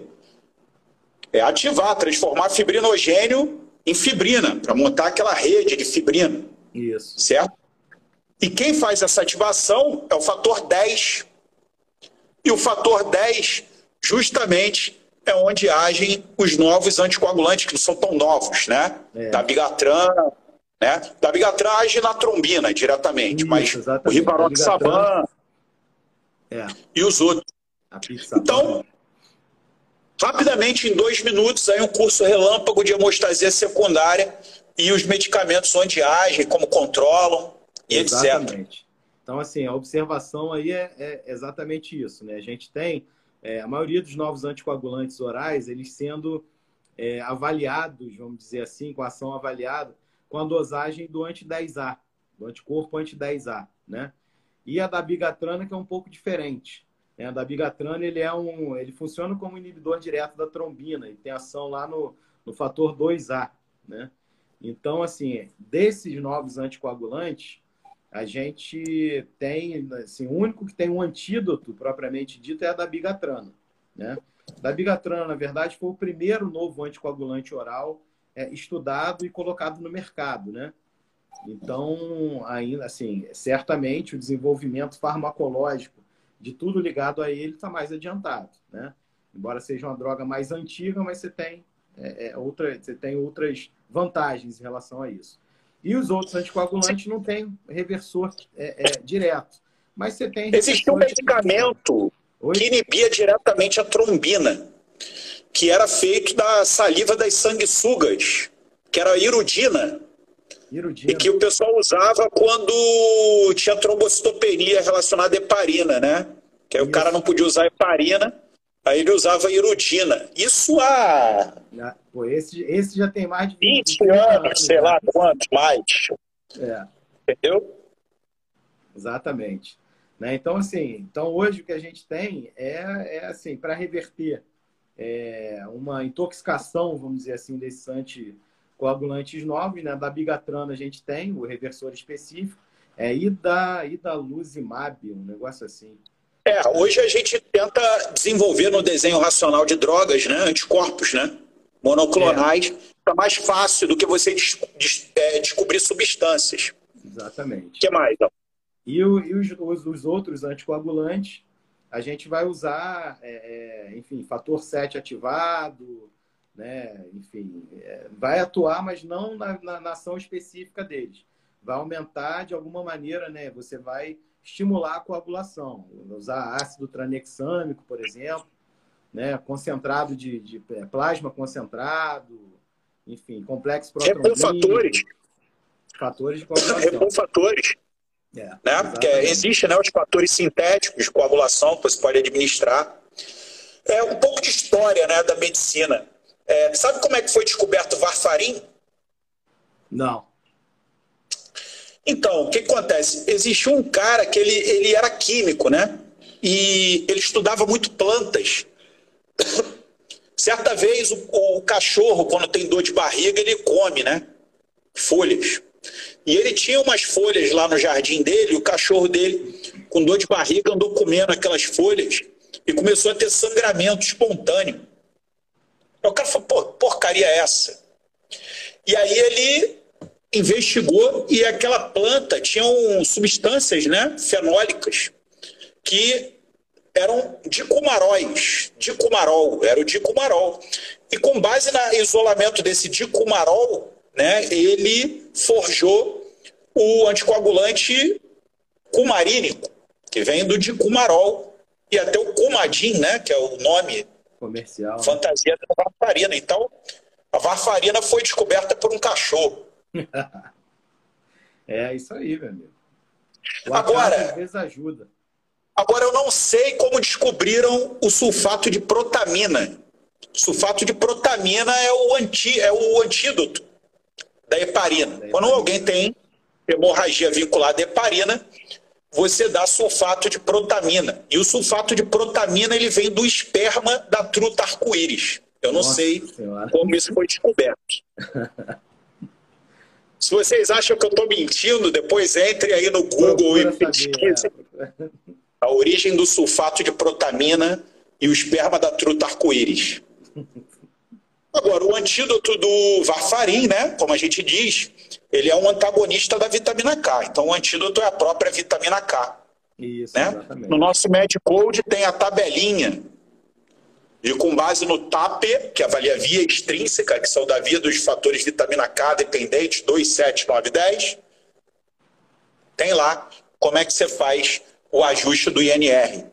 É 1.31 1.41
ativar, 1.41 1.95
transformar 1.95 2.49
fibrinogênio 2.49 3.62
em 3.85 3.93
fibrina, 3.93 4.55
para 4.55 4.73
montar 4.73 5.07
aquela 5.07 5.33
rede 5.33 5.75
de 5.75 5.85
fibrina. 5.85 6.41
Isso. 6.73 7.19
Certo? 7.19 7.53
E 8.41 8.49
quem 8.49 8.73
faz 8.73 9.01
essa 9.01 9.21
ativação 9.21 10.05
é 10.09 10.15
o 10.15 10.21
fator 10.21 10.67
10. 10.67 11.25
E 12.45 12.51
o 12.51 12.57
fator 12.57 13.05
10, 13.05 13.63
justamente, 14.01 15.01
é 15.25 15.33
onde 15.35 15.69
agem 15.69 16.23
os 16.37 16.57
novos 16.57 16.99
anticoagulantes, 16.99 17.65
que 17.65 17.73
não 17.73 17.79
são 17.79 17.95
tão 17.95 18.13
novos, 18.13 18.67
né? 18.67 18.99
É. 19.15 19.29
Da 19.29 19.41
bigatrana, 19.41 20.31
né? 20.81 21.01
Da 21.21 21.31
bigatrana 21.31 21.77
age 21.77 22.01
na 22.01 22.13
trombina 22.13 22.73
diretamente, 22.73 23.43
Isso, 23.43 23.47
mas 23.47 23.73
exatamente. 23.73 24.07
o 24.07 24.11
rivaroxaban 24.11 25.23
é. 26.51 26.67
e 26.93 27.03
os 27.03 27.21
outros. 27.21 27.45
Então, 28.35 28.83
Rapidamente, 30.23 30.87
em 30.87 30.95
dois 30.95 31.21
minutos, 31.21 31.67
aí 31.67 31.81
um 31.81 31.87
curso 31.87 32.23
relâmpago 32.23 32.81
de 32.81 32.93
hemostasia 32.93 33.51
secundária 33.51 34.33
e 34.77 34.89
os 34.93 35.05
medicamentos 35.05 35.75
onde 35.75 36.01
agem, 36.01 36.47
como 36.47 36.65
controlam 36.65 37.53
e 37.89 37.97
exatamente. 37.97 38.61
etc. 38.61 38.85
Então, 39.21 39.37
assim, 39.37 39.65
a 39.65 39.73
observação 39.73 40.53
aí 40.53 40.71
é, 40.71 40.93
é 40.97 41.23
exatamente 41.27 42.01
isso, 42.01 42.23
né? 42.23 42.35
A 42.35 42.41
gente 42.41 42.71
tem 42.71 43.05
é, 43.41 43.59
a 43.59 43.67
maioria 43.67 44.01
dos 44.01 44.15
novos 44.15 44.45
anticoagulantes 44.45 45.19
orais, 45.19 45.67
eles 45.67 45.91
sendo 45.91 46.45
é, 46.97 47.19
avaliados, 47.19 48.15
vamos 48.15 48.37
dizer 48.37 48.61
assim, 48.61 48.93
com 48.93 49.03
a 49.03 49.07
ação 49.07 49.33
avaliada, 49.33 49.93
com 50.29 50.37
a 50.37 50.45
dosagem 50.45 51.05
do 51.05 51.25
anti-10A, 51.25 51.97
do 52.39 52.47
anticorpo 52.47 52.97
anti-10A, 52.97 53.67
né? 53.85 54.13
E 54.65 54.79
a 54.79 54.87
da 54.87 55.01
bigatrana, 55.01 55.65
que 55.65 55.73
é 55.73 55.77
um 55.77 55.85
pouco 55.85 56.09
diferente. 56.09 56.87
É, 57.17 57.31
da 57.31 57.45
bigatrana 57.45 58.03
ele 58.05 58.19
é 58.19 58.33
um, 58.33 58.75
ele 58.75 58.91
funciona 58.91 59.35
como 59.35 59.57
inibidor 59.57 59.99
direto 59.99 60.35
da 60.35 60.47
trombina 60.47 61.07
e 61.07 61.15
tem 61.15 61.31
ação 61.31 61.67
lá 61.67 61.87
no, 61.87 62.15
no 62.45 62.53
fator 62.53 62.97
2A, 62.97 63.51
né? 63.87 64.09
Então, 64.61 65.03
assim, 65.03 65.49
desses 65.59 66.19
novos 66.21 66.57
anticoagulantes, 66.57 67.61
a 68.09 68.25
gente 68.25 69.27
tem, 69.37 69.89
assim, 69.93 70.27
o 70.27 70.31
único 70.31 70.65
que 70.65 70.73
tem 70.73 70.89
um 70.89 71.01
antídoto 71.01 71.73
propriamente 71.73 72.39
dito 72.39 72.63
é 72.63 72.67
a 72.67 72.73
da 72.73 72.87
bigatrana, 72.87 73.51
né? 73.95 74.17
Da 74.61 74.71
bigatrana, 74.71 75.27
na 75.27 75.35
verdade, 75.35 75.77
foi 75.77 75.89
o 75.89 75.95
primeiro 75.95 76.49
novo 76.49 76.83
anticoagulante 76.83 77.53
oral 77.53 78.01
é, 78.35 78.49
estudado 78.49 79.25
e 79.25 79.29
colocado 79.29 79.81
no 79.81 79.89
mercado, 79.89 80.51
né? 80.51 80.73
Então, 81.47 82.43
ainda 82.45 82.85
assim, 82.85 83.27
certamente 83.33 84.15
o 84.15 84.19
desenvolvimento 84.19 84.97
farmacológico 84.99 86.02
de 86.39 86.53
tudo 86.53 86.79
ligado 86.79 87.21
a 87.21 87.31
ele 87.31 87.53
está 87.53 87.69
mais 87.69 87.91
adiantado, 87.91 88.49
né? 88.71 88.93
Embora 89.33 89.59
seja 89.59 89.87
uma 89.87 89.97
droga 89.97 90.23
mais 90.23 90.51
antiga, 90.51 91.01
mas 91.01 91.17
você 91.17 91.29
tem, 91.29 91.65
é, 91.97 92.27
é, 92.27 92.37
outra, 92.37 92.77
você 92.79 92.93
tem 92.93 93.15
outras 93.15 93.71
vantagens 93.89 94.59
em 94.59 94.63
relação 94.63 95.01
a 95.01 95.09
isso. 95.09 95.39
E 95.83 95.95
os 95.95 96.09
outros 96.09 96.35
anticoagulantes 96.35 97.07
não 97.07 97.21
têm 97.21 97.57
reversor 97.67 98.33
é, 98.55 98.89
é, 98.89 99.01
direto. 99.03 99.61
Mas 99.95 100.13
você 100.13 100.29
tem. 100.29 100.53
Existe 100.53 100.89
um 100.89 100.95
medicamento 100.95 102.11
Oi? 102.39 102.55
que 102.55 102.67
inibia 102.67 103.09
diretamente 103.09 103.79
a 103.79 103.83
trombina, 103.83 104.67
que 105.51 105.69
era 105.69 105.87
feito 105.87 106.35
da 106.35 106.63
saliva 106.65 107.15
das 107.15 107.33
sanguessugas, 107.33 108.49
que 108.91 108.99
era 108.99 109.11
a 109.11 109.17
irudina. 109.17 109.99
E 111.07 111.15
que 111.15 111.29
o 111.29 111.37
pessoal 111.37 111.77
usava 111.77 112.27
quando 112.31 113.53
tinha 113.53 113.75
trombocitopenia 113.75 114.81
relacionada 114.81 115.35
à 115.35 115.37
heparina, 115.37 115.99
né? 115.99 116.27
Que 116.67 116.77
aí 116.77 116.83
Isso. 116.83 116.89
o 116.89 116.91
cara 116.91 117.11
não 117.11 117.21
podia 117.21 117.45
usar 117.45 117.67
heparina, 117.67 118.33
aí 118.83 119.01
ele 119.01 119.11
usava 119.11 119.51
irudina. 119.51 120.27
Isso 120.35 120.79
há. 120.79 121.61
Pô, 122.11 122.25
esse, 122.25 122.63
esse 122.63 122.97
já 122.97 123.07
tem 123.07 123.27
mais 123.27 123.49
de 123.49 123.57
20, 123.57 123.99
20 123.99 124.09
anos, 124.09 124.45
anos, 124.45 124.65
sei 124.65 124.81
lá 124.81 124.99
quanto 125.05 125.47
mais. 125.51 125.81
É. 126.57 126.87
Entendeu? 127.21 127.79
Exatamente. 128.95 129.77
Né? 130.19 130.33
Então, 130.33 130.55
assim, 130.55 130.95
então 130.97 131.27
hoje 131.27 131.61
o 131.61 131.65
que 131.65 131.71
a 131.71 131.79
gente 131.79 132.07
tem 132.07 132.51
é, 132.55 133.17
é 133.17 133.25
assim, 133.25 133.55
para 133.55 133.75
reverter 133.75 134.43
é, 134.97 135.63
uma 135.67 136.03
intoxicação, 136.03 136.97
vamos 136.97 137.19
dizer 137.19 137.33
assim, 137.33 137.57
desses 137.57 137.87
anticoagulantes 138.83 139.43
novos, 139.43 139.83
né? 139.83 139.95
Da 139.95 140.09
bigatrana 140.09 140.73
a 140.73 140.75
gente 140.75 141.01
tem 141.01 141.31
o 141.31 141.45
reversor 141.45 141.93
específico, 141.93 142.61
é 142.97 143.13
ida, 143.13 143.85
idaluzimab, 143.85 144.97
um 145.11 145.23
negócio 145.23 145.65
assim. 145.65 145.97
É, 146.45 146.67
hoje 146.67 146.99
a 146.99 147.07
gente 147.07 147.39
tenta 147.39 147.81
desenvolver 148.13 148.69
no 148.69 148.81
desenho 148.81 149.17
racional 149.17 149.65
de 149.65 149.77
drogas, 149.77 150.25
né, 150.25 150.35
anticorpos, 150.39 151.13
né, 151.13 151.37
monoclonais, 151.81 152.69
é. 152.69 152.93
Tá 153.05 153.13
mais 153.15 153.35
fácil 153.35 153.87
do 153.87 153.97
que 153.97 154.05
você 154.05 154.33
des, 154.33 154.57
des, 154.77 155.11
é, 155.13 155.39
descobrir 155.39 155.79
substâncias. 155.79 156.73
Exatamente. 157.03 157.77
O 157.77 157.79
que 157.79 157.89
mais? 157.89 158.13
Então? 158.13 158.31
E, 158.85 159.03
o, 159.03 159.19
e 159.19 159.33
os, 159.33 159.51
os, 159.59 159.85
os, 159.85 160.05
outros 160.05 160.43
anticoagulantes, 160.45 161.43
a 161.91 161.99
gente 161.99 162.29
vai 162.29 162.45
usar, 162.45 163.19
é, 163.21 163.89
é 163.91 163.97
enfim, 163.97 164.23
fator 164.23 164.61
7 164.61 164.97
ativado, 164.97 166.09
né? 166.55 167.05
enfim, 167.13 167.67
é, 167.73 168.07
vai 168.17 168.39
atuar, 168.39 168.83
mas 168.83 169.03
não 169.03 169.37
na, 169.37 169.59
na, 169.61 169.79
na, 169.79 169.91
ação 169.91 170.17
específica 170.17 170.83
deles. 170.83 171.25
Vai 171.61 171.77
aumentar 171.77 172.45
de 172.45 172.53
alguma 172.53 172.83
maneira, 172.83 173.29
né? 173.29 173.49
Você 173.51 173.77
vai 173.77 174.17
estimular 174.43 174.97
a 174.97 174.99
coagulação. 174.99 175.87
Usar 176.09 176.55
ácido 176.55 176.87
tranexâmico, 176.87 177.83
por 177.83 178.03
exemplo, 178.05 178.47
né? 179.13 179.37
concentrado 179.37 180.15
de, 180.15 180.39
de 180.39 180.61
é, 180.71 180.85
plasma 180.85 181.31
concentrado, 181.31 182.53
enfim, 183.07 183.41
complexo 183.43 183.93
protrombínico. 183.93 184.39
fatores. 184.39 185.03
Fatores 185.97 186.39
de 186.39 186.45
coagulação. 186.45 187.11
fatores. 187.11 187.75
É, 188.35 188.45
né? 188.45 188.83
Porque 188.91 189.07
existe 189.07 189.67
né, 189.67 189.77
os 189.77 189.89
fatores 189.89 190.31
sintéticos 190.31 191.05
de 191.05 191.11
coagulação 191.11 191.77
que 191.77 191.83
você 191.83 192.01
pode 192.01 192.17
administrar. 192.17 192.99
É 193.85 194.03
um 194.03 194.15
pouco 194.15 194.41
de 194.41 194.49
história 194.49 195.05
né, 195.07 195.23
da 195.23 195.35
medicina. 195.35 196.07
É, 196.47 196.73
sabe 196.73 196.99
como 196.99 197.15
é 197.15 197.21
que 197.21 197.31
foi 197.31 197.45
descoberto 197.45 197.93
o 197.93 197.99
varfarim? 197.99 198.61
Não. 199.89 200.25
Então, 202.05 202.43
o 202.43 202.49
que, 202.49 202.59
acontece? 202.59 203.23
Existiu 203.27 203.73
um 203.73 203.83
cara 203.83 204.25
que 204.25 204.37
ele, 204.37 204.51
ele 204.51 204.95
era 204.95 205.09
químico, 205.09 205.69
né? 205.69 205.99
E 206.41 207.05
ele 207.07 207.19
estudava 207.19 207.65
muito 207.65 207.91
plantas. 207.91 208.65
Certa 210.35 210.75
vez 210.75 211.11
o, 211.11 211.29
o 211.31 211.61
cachorro, 211.61 212.25
quando 212.25 212.47
tem 212.47 212.67
dor 212.67 212.83
de 212.83 212.91
barriga, 212.91 213.39
ele 213.39 213.55
come, 213.57 214.03
né? 214.03 214.27
Folhas. 214.93 215.61
E 216.25 216.35
ele 216.35 216.53
tinha 216.53 216.81
umas 216.81 217.03
folhas 217.03 217.51
lá 217.51 217.67
no 217.67 217.77
jardim 217.77 218.21
dele, 218.21 218.53
e 218.53 218.55
o 218.55 218.61
cachorro 218.61 219.07
dele, 219.07 219.61
com 219.89 220.03
dor 220.03 220.17
de 220.17 220.27
barriga, 220.27 220.73
andou 220.73 220.93
comendo 220.93 221.31
aquelas 221.31 221.63
folhas 221.63 222.21
e 222.65 222.73
começou 222.73 223.11
a 223.11 223.15
ter 223.15 223.29
sangramento 223.29 224.05
espontâneo. 224.05 224.81
O 226.09 226.13
cara 226.13 226.27
falou, 226.27 226.47
pô, 226.47 226.63
porcaria 226.73 227.25
é 227.25 227.37
essa? 227.39 227.81
E 228.85 228.95
aí 228.95 229.17
ele 229.17 229.77
investigou 230.33 231.27
e 231.29 231.45
aquela 231.45 231.79
planta 231.79 232.41
tinha 232.41 232.63
substâncias 233.05 233.85
né, 233.85 234.15
fenólicas 234.17 235.11
que 235.83 236.33
eram 236.95 237.39
dicumaróis, 237.47 238.71
dicumarol, 238.77 239.63
era 239.63 239.79
o 239.79 239.85
dicumarol. 239.85 240.59
E 241.11 241.17
com 241.17 241.39
base 241.39 241.71
no 241.71 241.95
isolamento 241.95 242.61
desse 242.61 242.89
dicumarol, 242.89 243.93
né, 244.15 244.45
ele 244.45 245.29
forjou 245.33 246.31
o 246.75 247.07
anticoagulante 247.07 248.21
cumarínico, 248.91 249.69
que 250.11 250.23
vem 250.23 250.45
do 250.45 250.57
dicumarol, 250.57 251.55
e 251.91 251.97
até 251.97 252.19
o 252.19 252.33
cumadin, 252.33 252.99
né, 252.99 253.19
que 253.19 253.31
é 253.31 253.37
o 253.37 253.57
nome 253.57 254.05
comercial 254.43 255.01
fantasia 255.01 255.57
da 255.57 255.83
varfarina. 255.83 256.35
Então, 256.35 256.69
a 257.31 257.37
varfarina 257.37 258.01
foi 258.01 258.21
descoberta 258.21 258.75
por 258.75 258.93
um 258.93 258.99
cachorro. 258.99 259.65
é 261.67 261.95
isso 261.95 262.13
aí, 262.13 262.37
meu 262.37 262.49
amigo. 262.49 262.73
O 263.67 263.73
Agora, 263.73 264.15
às 264.15 264.35
vezes 264.35 264.55
ajuda. 264.55 265.07
Agora, 265.75 266.05
eu 266.05 266.13
não 266.13 266.29
sei 266.29 266.73
como 266.75 266.99
descobriram 266.99 267.97
o 268.01 268.09
sulfato 268.09 268.69
de 268.69 268.79
protamina. 268.79 269.77
Sulfato 270.31 270.85
de 270.85 270.93
protamina 270.93 271.71
é 271.71 271.91
o, 271.91 272.15
anti, 272.15 272.59
é 272.59 272.71
o 272.71 273.01
antídoto 273.01 273.63
da 274.47 274.59
heparina. 274.59 275.29
Quando 275.31 275.45
alguém 275.45 275.83
tem 275.83 276.15
hemorragia 276.67 277.31
vinculada 277.31 277.81
à 277.81 277.83
heparina, 277.83 278.45
você 279.13 279.47
dá 279.47 279.65
sulfato 279.67 280.29
de 280.29 280.39
protamina. 280.39 281.23
E 281.29 281.37
o 281.37 281.43
sulfato 281.43 281.95
de 281.95 282.03
protamina 282.03 282.75
ele 282.75 282.89
vem 282.89 283.09
do 283.09 283.25
esperma 283.25 283.99
da 284.09 284.23
truta 284.23 284.63
arco-íris. 284.63 285.41
Eu 285.61 285.71
não 285.71 285.81
Nossa 285.81 285.95
sei 285.95 286.21
senhora. 286.35 286.69
como 286.69 286.95
isso 286.95 287.13
foi 287.13 287.25
descoberto. 287.25 287.77
Se 290.19 290.31
vocês 290.31 290.71
acham 290.71 290.97
que 290.97 291.05
eu 291.05 291.09
estou 291.09 291.27
mentindo, 291.27 291.91
depois 291.91 292.35
entre 292.37 292.73
aí 292.73 292.89
no 292.89 293.03
Google 293.03 293.57
e 293.57 293.71
pesquise. 293.73 294.47
É. 294.79 294.89
A 295.59 295.71
origem 295.71 296.15
do 296.15 296.25
sulfato 296.25 296.81
de 296.81 296.93
protamina 296.93 297.83
e 298.21 298.29
o 298.29 298.33
esperma 298.33 298.79
da 298.79 298.89
truta 298.91 299.25
arco-íris. 299.25 300.01
Agora, 301.53 301.83
o 301.83 301.95
antídoto 301.95 302.57
do 302.57 303.03
varfarim, 303.03 303.67
né, 303.67 303.89
como 303.99 304.11
a 304.11 304.17
gente 304.17 304.41
diz, 304.41 304.89
ele 305.31 305.51
é 305.51 305.55
um 305.55 305.69
antagonista 305.69 306.39
da 306.39 306.47
vitamina 306.47 306.95
K. 306.95 307.25
Então, 307.25 307.47
o 307.47 307.53
antídoto 307.53 308.01
é 308.01 308.05
a 308.05 308.11
própria 308.11 308.51
vitamina 308.51 308.99
K. 308.99 309.39
Isso, 309.77 310.13
né? 310.15 310.45
No 310.67 310.77
nosso 310.77 311.09
Medicode 311.09 311.83
tem 311.83 312.05
a 312.05 312.11
tabelinha 312.11 313.03
de 314.21 314.33
com 314.35 314.55
base 314.55 314.85
no 314.85 315.09
TAPE, 315.09 315.71
que 315.75 315.83
avalia 315.83 316.15
a 316.15 316.17
via 316.17 316.41
extrínseca, 316.41 317.19
que 317.19 317.27
são 317.27 317.45
da 317.45 317.59
via 317.59 317.79
dos 317.79 317.97
fatores 318.03 318.43
vitamina 318.43 318.87
K 318.87 319.15
dependentes, 319.15 319.81
2, 319.81 320.07
7, 320.07 320.47
9, 320.47 320.69
10. 320.71 321.17
Tem 322.77 322.93
lá 322.93 323.29
como 323.59 323.77
é 323.77 323.85
que 323.85 323.93
você 323.93 324.07
faz 324.07 324.61
o 324.91 325.03
ajuste 325.03 325.49
do 325.49 325.61
INR 325.61 326.32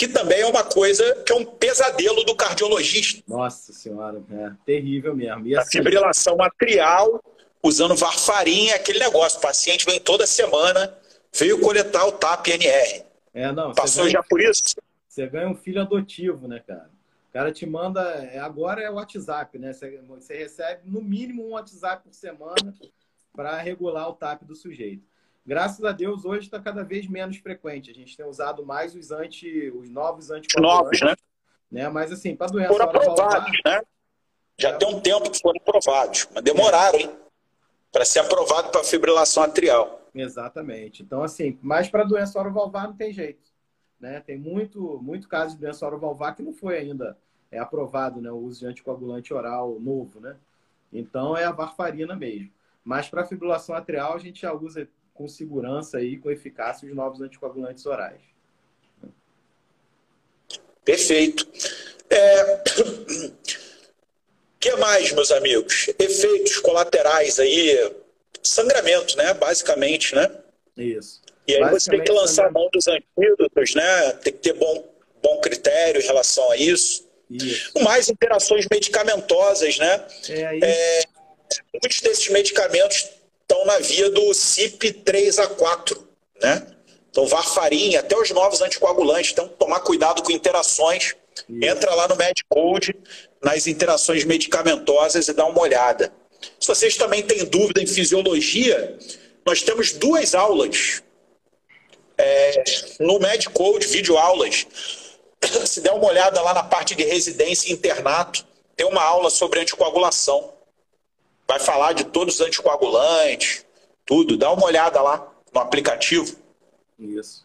que 0.00 0.08
também 0.08 0.40
é 0.40 0.46
uma 0.46 0.64
coisa 0.64 1.04
que 1.26 1.30
é 1.30 1.34
um 1.34 1.44
pesadelo 1.44 2.24
do 2.24 2.34
cardiologista. 2.34 3.22
Nossa 3.28 3.70
senhora, 3.70 4.24
é 4.32 4.50
terrível 4.64 5.14
mesmo. 5.14 5.46
E 5.46 5.54
assim... 5.54 5.78
A 5.78 5.82
fibrilação 5.82 6.40
atrial, 6.40 7.22
usando 7.62 7.94
varfarinha, 7.94 8.76
aquele 8.76 8.98
negócio. 8.98 9.38
O 9.38 9.42
paciente 9.42 9.84
vem 9.84 10.00
toda 10.00 10.26
semana, 10.26 10.96
veio 11.38 11.60
coletar 11.60 12.06
o 12.06 12.12
TAP-NR. 12.12 13.04
É, 13.34 13.52
não. 13.52 13.74
Passou 13.74 14.04
ganha, 14.04 14.12
já 14.12 14.22
por 14.22 14.40
isso? 14.40 14.62
Você 15.06 15.26
ganha 15.26 15.50
um 15.50 15.54
filho 15.54 15.82
adotivo, 15.82 16.48
né, 16.48 16.62
cara? 16.66 16.88
O 17.28 17.32
cara 17.34 17.52
te 17.52 17.66
manda. 17.66 18.00
É, 18.00 18.38
agora 18.38 18.80
é 18.80 18.88
o 18.88 18.94
WhatsApp, 18.94 19.58
né? 19.58 19.74
Você 19.74 20.34
recebe 20.34 20.80
no 20.86 21.02
mínimo 21.02 21.46
um 21.46 21.50
WhatsApp 21.50 22.04
por 22.04 22.14
semana 22.14 22.74
para 23.36 23.58
regular 23.58 24.08
o 24.08 24.14
TAP 24.14 24.44
do 24.44 24.56
sujeito 24.56 25.09
graças 25.44 25.84
a 25.84 25.92
Deus, 25.92 26.24
hoje 26.24 26.46
está 26.46 26.60
cada 26.60 26.82
vez 26.82 27.06
menos 27.06 27.36
frequente. 27.38 27.90
A 27.90 27.94
gente 27.94 28.16
tem 28.16 28.26
usado 28.26 28.64
mais 28.64 28.94
os 28.94 29.10
anti, 29.10 29.70
os 29.70 29.88
novos 29.90 30.30
anticoagulantes. 30.30 31.00
Novos, 31.00 31.18
né? 31.70 31.82
né? 31.82 31.88
Mas 31.88 32.12
assim, 32.12 32.34
para 32.34 32.48
doença 32.48 32.72
Foram 32.72 32.84
aprovados, 32.86 33.58
né? 33.64 33.82
Já 34.58 34.70
é... 34.70 34.72
tem 34.76 34.88
um 34.88 35.00
tempo 35.00 35.30
que 35.30 35.40
foram 35.40 35.60
aprovados, 35.60 36.28
mas 36.34 36.44
demoraram, 36.44 36.98
hein? 36.98 37.10
Para 37.90 38.04
ser 38.04 38.20
aprovado 38.20 38.70
para 38.70 38.84
fibrilação 38.84 39.42
atrial. 39.42 40.08
Exatamente. 40.14 41.02
Então, 41.02 41.22
assim, 41.22 41.58
mas 41.62 41.88
para 41.88 42.04
doença 42.04 42.38
orovalvar 42.38 42.88
não 42.88 42.96
tem 42.96 43.12
jeito. 43.12 43.50
Né? 43.98 44.20
Tem 44.20 44.38
muito, 44.38 44.98
muito 45.02 45.28
caso 45.28 45.54
de 45.54 45.60
doença 45.60 45.86
orovalvar 45.86 46.34
que 46.34 46.42
não 46.42 46.52
foi 46.52 46.78
ainda 46.78 47.16
é 47.50 47.58
aprovado 47.58 48.20
né, 48.20 48.30
o 48.30 48.36
uso 48.36 48.60
de 48.60 48.66
anticoagulante 48.66 49.34
oral 49.34 49.78
novo, 49.80 50.20
né? 50.20 50.36
Então 50.92 51.36
é 51.36 51.44
a 51.44 51.52
varfarina 51.52 52.14
mesmo. 52.14 52.50
Mas 52.84 53.08
para 53.08 53.26
fibrilação 53.26 53.74
atrial, 53.74 54.14
a 54.14 54.18
gente 54.18 54.42
já 54.42 54.52
usa 54.52 54.88
com 55.20 55.28
segurança 55.28 56.00
e 56.00 56.16
com 56.16 56.30
eficácia 56.30 56.88
os 56.88 56.96
novos 56.96 57.20
anticoagulantes 57.20 57.84
orais. 57.84 58.22
Perfeito. 60.82 61.46
É... 62.08 62.62
que 64.58 64.74
mais, 64.76 65.12
meus 65.12 65.30
amigos? 65.30 65.88
Efeitos 65.98 66.56
colaterais 66.60 67.38
aí, 67.38 67.92
sangramento, 68.42 69.14
né? 69.18 69.34
Basicamente, 69.34 70.14
né? 70.14 70.34
Isso. 70.74 71.20
E 71.46 71.54
aí 71.54 71.70
você 71.70 71.90
tem 71.90 72.02
que 72.02 72.12
lançar 72.12 72.46
a 72.46 72.50
mão 72.50 72.70
dos 72.72 72.86
antídotos, 72.88 73.74
né? 73.74 74.12
Tem 74.22 74.32
que 74.32 74.38
ter 74.38 74.54
bom, 74.54 74.88
bom 75.22 75.38
critério 75.42 76.00
em 76.00 76.06
relação 76.06 76.50
a 76.50 76.56
isso. 76.56 77.06
isso. 77.28 77.72
Mais 77.82 78.08
interações 78.08 78.66
medicamentosas, 78.70 79.76
né? 79.76 80.02
É, 80.30 80.58
é, 80.64 81.02
muitos 81.74 82.00
desses 82.00 82.26
medicamentos 82.30 83.19
estão 83.50 83.64
na 83.64 83.78
via 83.80 84.08
do 84.10 84.22
CYP3A4, 84.30 85.98
né? 86.40 86.66
Então, 87.10 87.26
varfarin, 87.26 87.96
até 87.96 88.16
os 88.16 88.30
novos 88.30 88.60
anticoagulantes, 88.60 89.32
então 89.32 89.48
tomar 89.48 89.80
cuidado 89.80 90.22
com 90.22 90.30
interações. 90.30 91.16
Isso. 91.48 91.64
Entra 91.64 91.92
lá 91.94 92.06
no 92.06 92.14
MedCode, 92.14 92.94
nas 93.42 93.66
interações 93.66 94.24
medicamentosas 94.24 95.26
e 95.26 95.32
dá 95.32 95.44
uma 95.46 95.60
olhada. 95.60 96.12
Se 96.60 96.68
vocês 96.68 96.96
também 96.96 97.22
têm 97.22 97.44
dúvida 97.44 97.82
em 97.82 97.86
fisiologia, 97.86 98.96
nós 99.44 99.62
temos 99.62 99.92
duas 99.92 100.34
aulas 100.34 101.02
é, 102.16 102.62
no 103.00 103.18
MedCode, 103.18 103.88
videoaulas. 103.88 104.66
Se 105.66 105.80
der 105.80 105.92
uma 105.92 106.06
olhada 106.06 106.40
lá 106.40 106.54
na 106.54 106.62
parte 106.62 106.94
de 106.94 107.02
residência 107.02 107.68
e 107.68 107.72
internato, 107.72 108.46
tem 108.76 108.86
uma 108.86 109.02
aula 109.02 109.30
sobre 109.30 109.60
anticoagulação. 109.60 110.52
Vai 111.50 111.58
falar 111.58 111.94
de 111.94 112.04
todos 112.04 112.36
os 112.36 112.40
anticoagulantes, 112.40 113.66
tudo. 114.06 114.36
Dá 114.36 114.52
uma 114.52 114.66
olhada 114.66 115.02
lá 115.02 115.34
no 115.52 115.60
aplicativo. 115.60 116.36
Isso. 116.96 117.44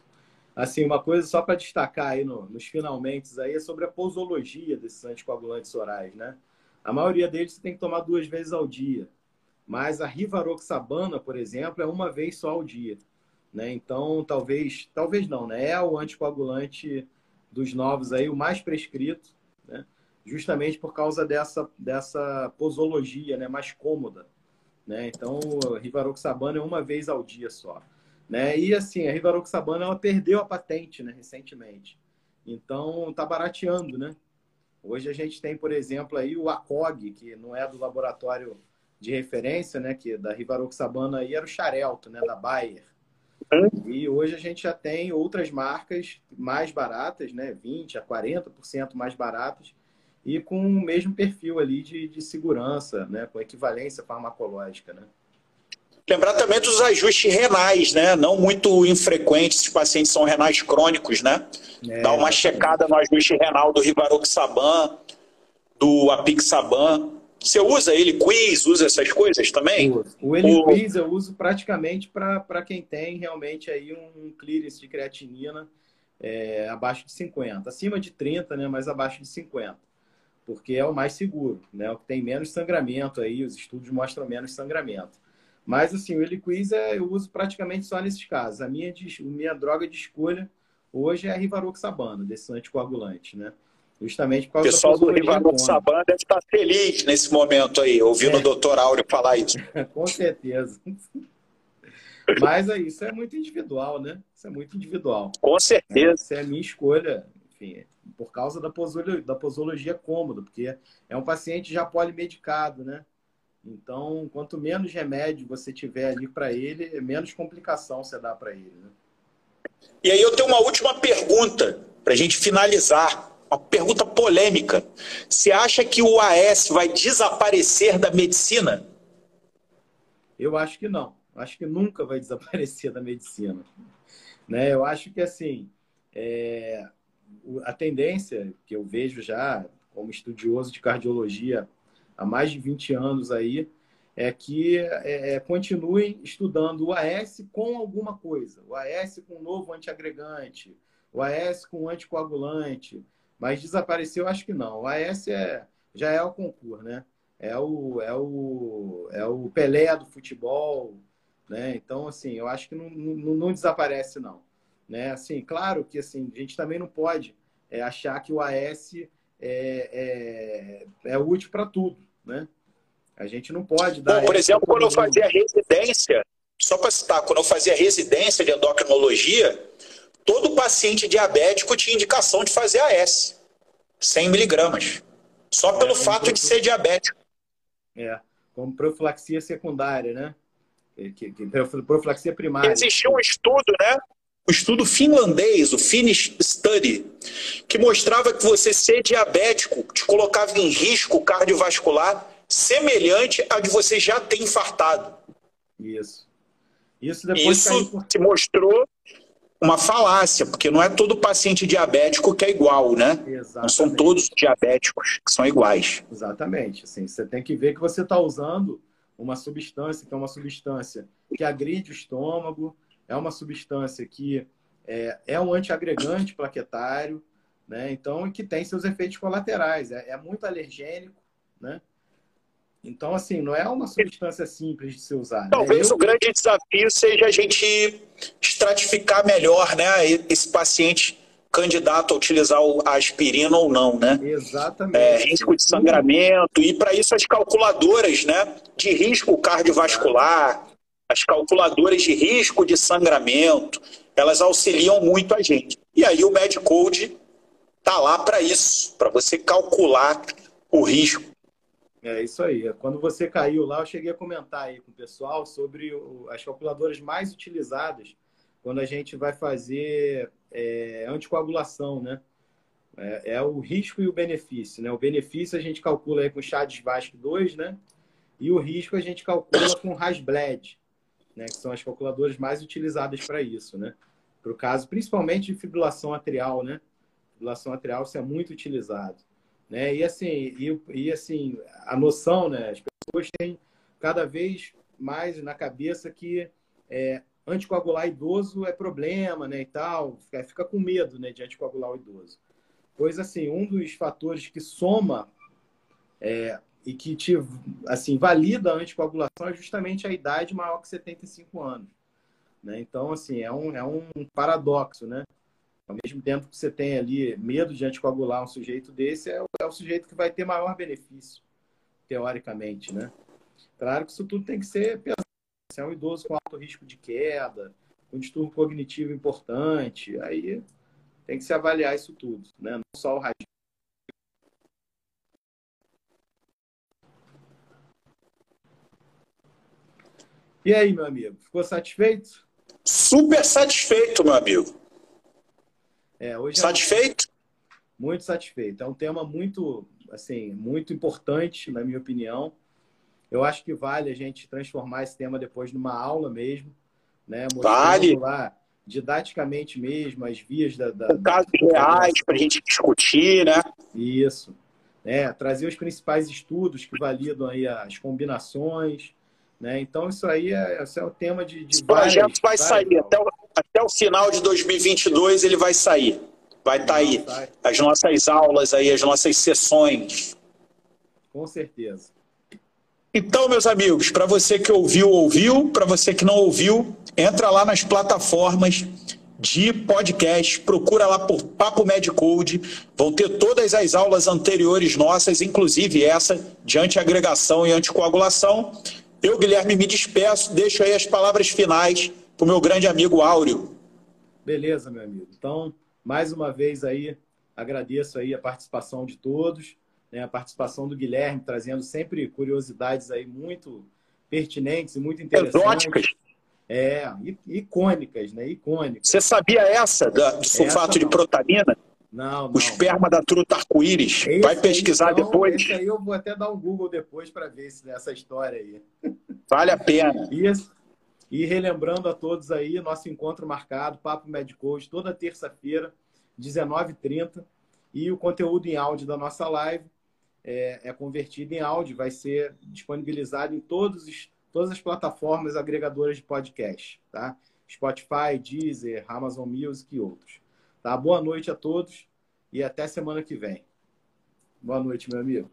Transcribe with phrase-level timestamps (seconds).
[0.55, 4.77] Assim, uma coisa só para destacar aí no, nos finalmente aí é sobre a posologia
[4.77, 6.37] desses anticoagulantes orais, né?
[6.83, 9.09] A maioria deles você tem que tomar duas vezes ao dia.
[9.65, 12.99] Mas a rivaroxabana, por exemplo, é uma vez só ao dia.
[13.51, 13.73] Né?
[13.73, 15.69] Então, talvez, talvez não, né?
[15.69, 17.07] É o anticoagulante
[17.51, 19.33] dos novos aí, o mais prescrito?
[20.25, 23.47] Justamente por causa dessa, dessa posologia né?
[23.47, 24.27] mais cômoda.
[24.85, 25.07] Né?
[25.07, 25.39] Então,
[25.79, 27.81] rivaroxabana é uma vez ao dia só.
[28.27, 28.57] Né?
[28.57, 31.13] E assim, a rivaroxabana ela perdeu a patente né?
[31.15, 31.99] recentemente.
[32.45, 34.15] Então, está barateando, né?
[34.83, 38.59] Hoje a gente tem, por exemplo, aí o ACOG, que não é do laboratório
[38.99, 39.95] de referência, né?
[39.95, 42.21] Que da rivaroxabana aí era o Xarelto, né?
[42.21, 42.85] Da Bayer.
[43.83, 47.51] E hoje a gente já tem outras marcas mais baratas, né?
[47.51, 49.73] 20 a 40% mais baratas
[50.25, 53.27] e com o mesmo perfil ali de, de segurança, né?
[53.31, 55.03] Com equivalência farmacológica, né?
[56.09, 58.15] Lembrar também dos ajustes renais, né?
[58.15, 61.47] Não muito infrequentes, os pacientes são renais crônicos, né?
[61.87, 64.97] É, Dá uma checada no ajuste renal do Rivaroxaban,
[65.79, 67.11] do Apixaban.
[67.39, 69.91] Você usa ele quiz, usa essas coisas também?
[70.19, 75.67] O ele quiz eu uso praticamente para quem tem realmente aí um clearance de creatinina
[76.19, 77.69] é, abaixo de 50.
[77.69, 79.77] Acima de 30, né, mas abaixo de 50.
[80.45, 81.89] Porque é o mais seguro, né?
[81.91, 85.19] O que tem menos sangramento aí, os estudos mostram menos sangramento.
[85.65, 88.61] Mas assim, o Eliquiz é, eu uso praticamente só nesses casos.
[88.61, 90.49] A minha, a minha droga de escolha
[90.93, 93.51] hoje é a Rivaroxabana, desse anticoagulante, né?
[93.99, 98.35] Justamente por causa O pessoal do Rivarox Saban deve estar feliz nesse momento aí, ouvindo
[98.35, 98.39] é.
[98.39, 99.57] o doutor Áureo falar isso.
[99.93, 100.79] Com certeza.
[102.39, 104.21] Mas é, isso é muito individual, né?
[104.35, 105.31] Isso é muito individual.
[105.39, 106.13] Com certeza.
[106.13, 107.85] Essa é a minha escolha, enfim,
[108.17, 110.77] por causa da posologia, da posologia cômoda, porque
[111.09, 113.05] é um paciente já polimedicado, né?
[113.65, 118.71] Então, quanto menos remédio você tiver ali para ele, menos complicação você dá para ele.
[118.75, 118.89] Né?
[120.03, 124.85] E aí eu tenho uma última pergunta para a gente finalizar uma pergunta polêmica.
[125.27, 128.85] Você acha que o AS vai desaparecer da medicina?
[130.37, 131.15] Eu acho que não.
[131.35, 133.63] Acho que nunca vai desaparecer da medicina.
[134.47, 134.71] Né?
[134.71, 135.69] Eu acho que assim
[136.13, 136.87] é...
[137.63, 141.67] a tendência que eu vejo já como estudioso de cardiologia
[142.17, 143.69] há mais de 20 anos aí
[144.15, 148.63] é que é, é, continuem estudando o AS com alguma coisa.
[148.67, 150.75] O AS com um novo antiagregante,
[151.11, 153.05] o AS com anticoagulante,
[153.37, 154.81] mas desapareceu, acho que não.
[154.81, 157.03] O AS é, já é o concurso, né?
[157.37, 160.97] É o, é, o, é o Pelé do futebol,
[161.49, 161.75] né?
[161.75, 164.44] Então, assim, eu acho que não, não, não desaparece, não.
[164.87, 165.11] Né?
[165.11, 167.35] Assim, claro que assim, a gente também não pode
[167.69, 168.93] é, achar que o AS
[169.41, 172.47] é, é, é útil para tudo, né?
[173.17, 174.19] A gente não pode dar...
[174.19, 176.21] Bom, por exemplo, quando eu fazia residência,
[176.61, 179.57] só para citar, quando eu fazia residência de endocrinologia,
[180.25, 183.41] todo paciente diabético tinha indicação de fazer AS,
[183.99, 185.01] 100 miligramas,
[185.49, 187.17] só pelo é, fato de ser diabético.
[187.95, 188.19] É,
[188.53, 190.35] como profilaxia secundária, né?
[190.95, 191.45] Que, que,
[191.85, 192.71] profilaxia primária.
[192.71, 193.97] Existiu um estudo, né?
[194.47, 197.05] O estudo finlandês, o Finnish Study,
[197.67, 203.99] que mostrava que você ser diabético te colocava em risco cardiovascular semelhante a de você
[203.99, 205.15] já ter infartado.
[205.79, 206.27] Isso.
[207.01, 208.87] Isso, Isso se mostrou
[209.61, 213.11] uma falácia, porque não é todo paciente diabético que é igual, né?
[213.25, 213.55] Exatamente.
[213.55, 216.03] Não são todos diabéticos que são iguais.
[216.11, 216.83] Exatamente.
[216.83, 218.79] Assim, você tem que ver que você está usando
[219.17, 222.75] uma substância que é uma substância que agride o estômago,
[223.07, 224.47] é uma substância que
[224.87, 227.23] é, é um antiagregante plaquetário,
[227.67, 227.91] né?
[227.91, 229.91] Então, que tem seus efeitos colaterais.
[229.91, 231.21] É, é muito alergênico,
[231.59, 231.81] né?
[232.83, 235.45] Então, assim, não é uma substância simples de se usar.
[235.45, 235.49] Né?
[235.51, 235.95] Talvez Eu...
[235.95, 237.99] o grande desafio seja a gente
[238.39, 240.05] estratificar melhor, né?
[240.29, 241.19] Esse paciente
[241.51, 244.19] candidato a utilizar a aspirina ou não, né?
[244.21, 244.97] Exatamente.
[244.97, 248.55] É, risco de sangramento, e para isso as calculadoras, né?
[248.75, 250.67] De risco cardiovascular,
[251.09, 253.81] as calculadoras de risco de sangramento,
[254.15, 255.77] elas auxiliam muito a gente.
[255.95, 257.17] E aí o MedCode
[257.83, 260.21] tá lá para isso, para você calcular
[260.71, 261.23] o risco.
[262.01, 262.71] É isso aí.
[262.73, 265.91] Quando você caiu lá, eu cheguei a comentar aí com o pessoal sobre
[266.29, 268.15] as calculadoras mais utilizadas
[268.61, 272.21] quando a gente vai fazer é, anticoagulação, né?
[272.97, 274.91] É, é, o risco e o benefício, né?
[274.91, 277.77] O benefício a gente calcula aí com Chades Vasco 2, né?
[278.39, 280.79] E o risco a gente calcula com Hasbled,
[281.35, 281.45] né?
[281.45, 283.93] Que são as calculadoras mais utilizadas para isso, né?
[284.41, 286.79] Para o caso, principalmente de fibrilação atrial, né?
[287.33, 289.17] Fibrilação atrial, isso é muito utilizado.
[289.69, 289.95] Né?
[289.95, 292.69] E assim, e, e, assim, a noção, né?
[292.69, 293.59] As pessoas têm
[293.99, 296.49] cada vez mais na cabeça que
[296.89, 301.91] é, anticoagular idoso é problema, né, e tal, fica, fica com medo, né, de anticoagular
[301.91, 302.39] o idoso.
[302.95, 305.29] Pois assim, um dos fatores que soma
[306.19, 307.33] é, e que te,
[307.87, 311.87] assim, valida a anticoagulação é justamente a idade maior que 75 anos.
[312.63, 312.79] Né?
[312.79, 315.23] Então, assim, é um, é um paradoxo, né?
[315.87, 319.45] Ao mesmo tempo que você tem ali medo de anticoagular um sujeito desse, é o,
[319.59, 321.43] é o sujeito que vai ter maior benefício,
[322.07, 323.11] teoricamente, né?
[323.77, 325.25] Claro que isso tudo tem que ser pesado.
[325.71, 327.73] Se é um idoso com alto risco de queda,
[328.09, 330.63] com distúrbio cognitivo importante, aí
[331.25, 332.71] tem que se avaliar isso tudo, né?
[332.71, 333.54] Não só o radicalismo.
[340.65, 342.43] E aí, meu amigo, ficou satisfeito?
[342.83, 344.75] Super satisfeito, meu amigo.
[346.19, 347.27] É, hoje satisfeito?
[347.27, 348.05] É um...
[348.07, 348.83] Muito satisfeito.
[348.83, 352.51] É um tema muito, assim, muito importante, na minha opinião.
[353.29, 356.75] Eu acho que vale a gente transformar esse tema depois numa aula mesmo,
[357.27, 357.43] né?
[357.53, 358.15] Mostrando vale.
[358.15, 358.57] lá
[358.87, 363.61] didaticamente mesmo as vias da, da casos reais para a gente discutir, né?
[363.93, 364.55] Isso.
[365.03, 369.14] É, trazer os principais estudos que validam aí as combinações,
[369.59, 369.79] né?
[369.79, 373.19] Então isso aí é, esse é o tema de, de Esse projeto vai sair até
[373.19, 373.25] o,
[373.55, 376.21] até o final de 2022 ele vai sair.
[376.63, 377.49] Vai estar tá aí sai.
[377.63, 380.35] as nossas aulas aí, as nossas sessões.
[381.31, 382.09] Com certeza.
[383.13, 387.63] Então, meus amigos, para você que ouviu, ouviu, para você que não ouviu, entra lá
[387.63, 388.85] nas plataformas
[389.39, 392.61] de podcast, procura lá por Papo Medicode,
[392.97, 398.71] vão ter todas as aulas anteriores nossas, inclusive essa de antiagregação e anticoagulação.
[399.25, 403.75] Eu, Guilherme, me despeço, deixo aí as palavras finais para o meu grande amigo Áureo.
[404.45, 405.27] Beleza, meu amigo.
[405.35, 405.73] Então,
[406.03, 407.17] mais uma vez aí,
[407.57, 409.75] agradeço aí a participação de todos,
[410.11, 413.83] né, a participação do Guilherme, trazendo sempre curiosidades aí muito
[414.29, 415.59] pertinentes e muito interessantes.
[415.59, 416.05] Exóticas.
[416.69, 417.11] É,
[417.47, 418.47] icônicas, né?
[418.47, 419.07] Icônicas.
[419.07, 421.75] Você sabia essa do sulfato essa de protamina?
[422.15, 422.53] Não, não.
[422.53, 424.25] O esperma da truta arco-íris.
[424.41, 425.55] Vai pesquisar então, depois.
[425.55, 428.81] Esse aí eu vou até dar um Google depois para ver se essa história aí.
[429.49, 430.27] Vale a pena.
[430.31, 430.73] Isso.
[431.29, 435.93] E relembrando a todos aí, nosso encontro marcado, Papo Medicode, toda terça-feira,
[436.39, 437.43] 19h30.
[437.93, 439.85] E o conteúdo em áudio da nossa live
[440.41, 446.15] é, é convertido em áudio, vai ser disponibilizado em todos os, todas as plataformas agregadoras
[446.15, 447.35] de podcast, tá?
[447.69, 450.44] Spotify, Deezer, Amazon Music e outros.
[450.85, 450.95] Tá?
[450.95, 452.07] Boa noite a todos
[452.53, 453.65] e até semana que vem.
[454.61, 455.49] Boa noite, meu amigo.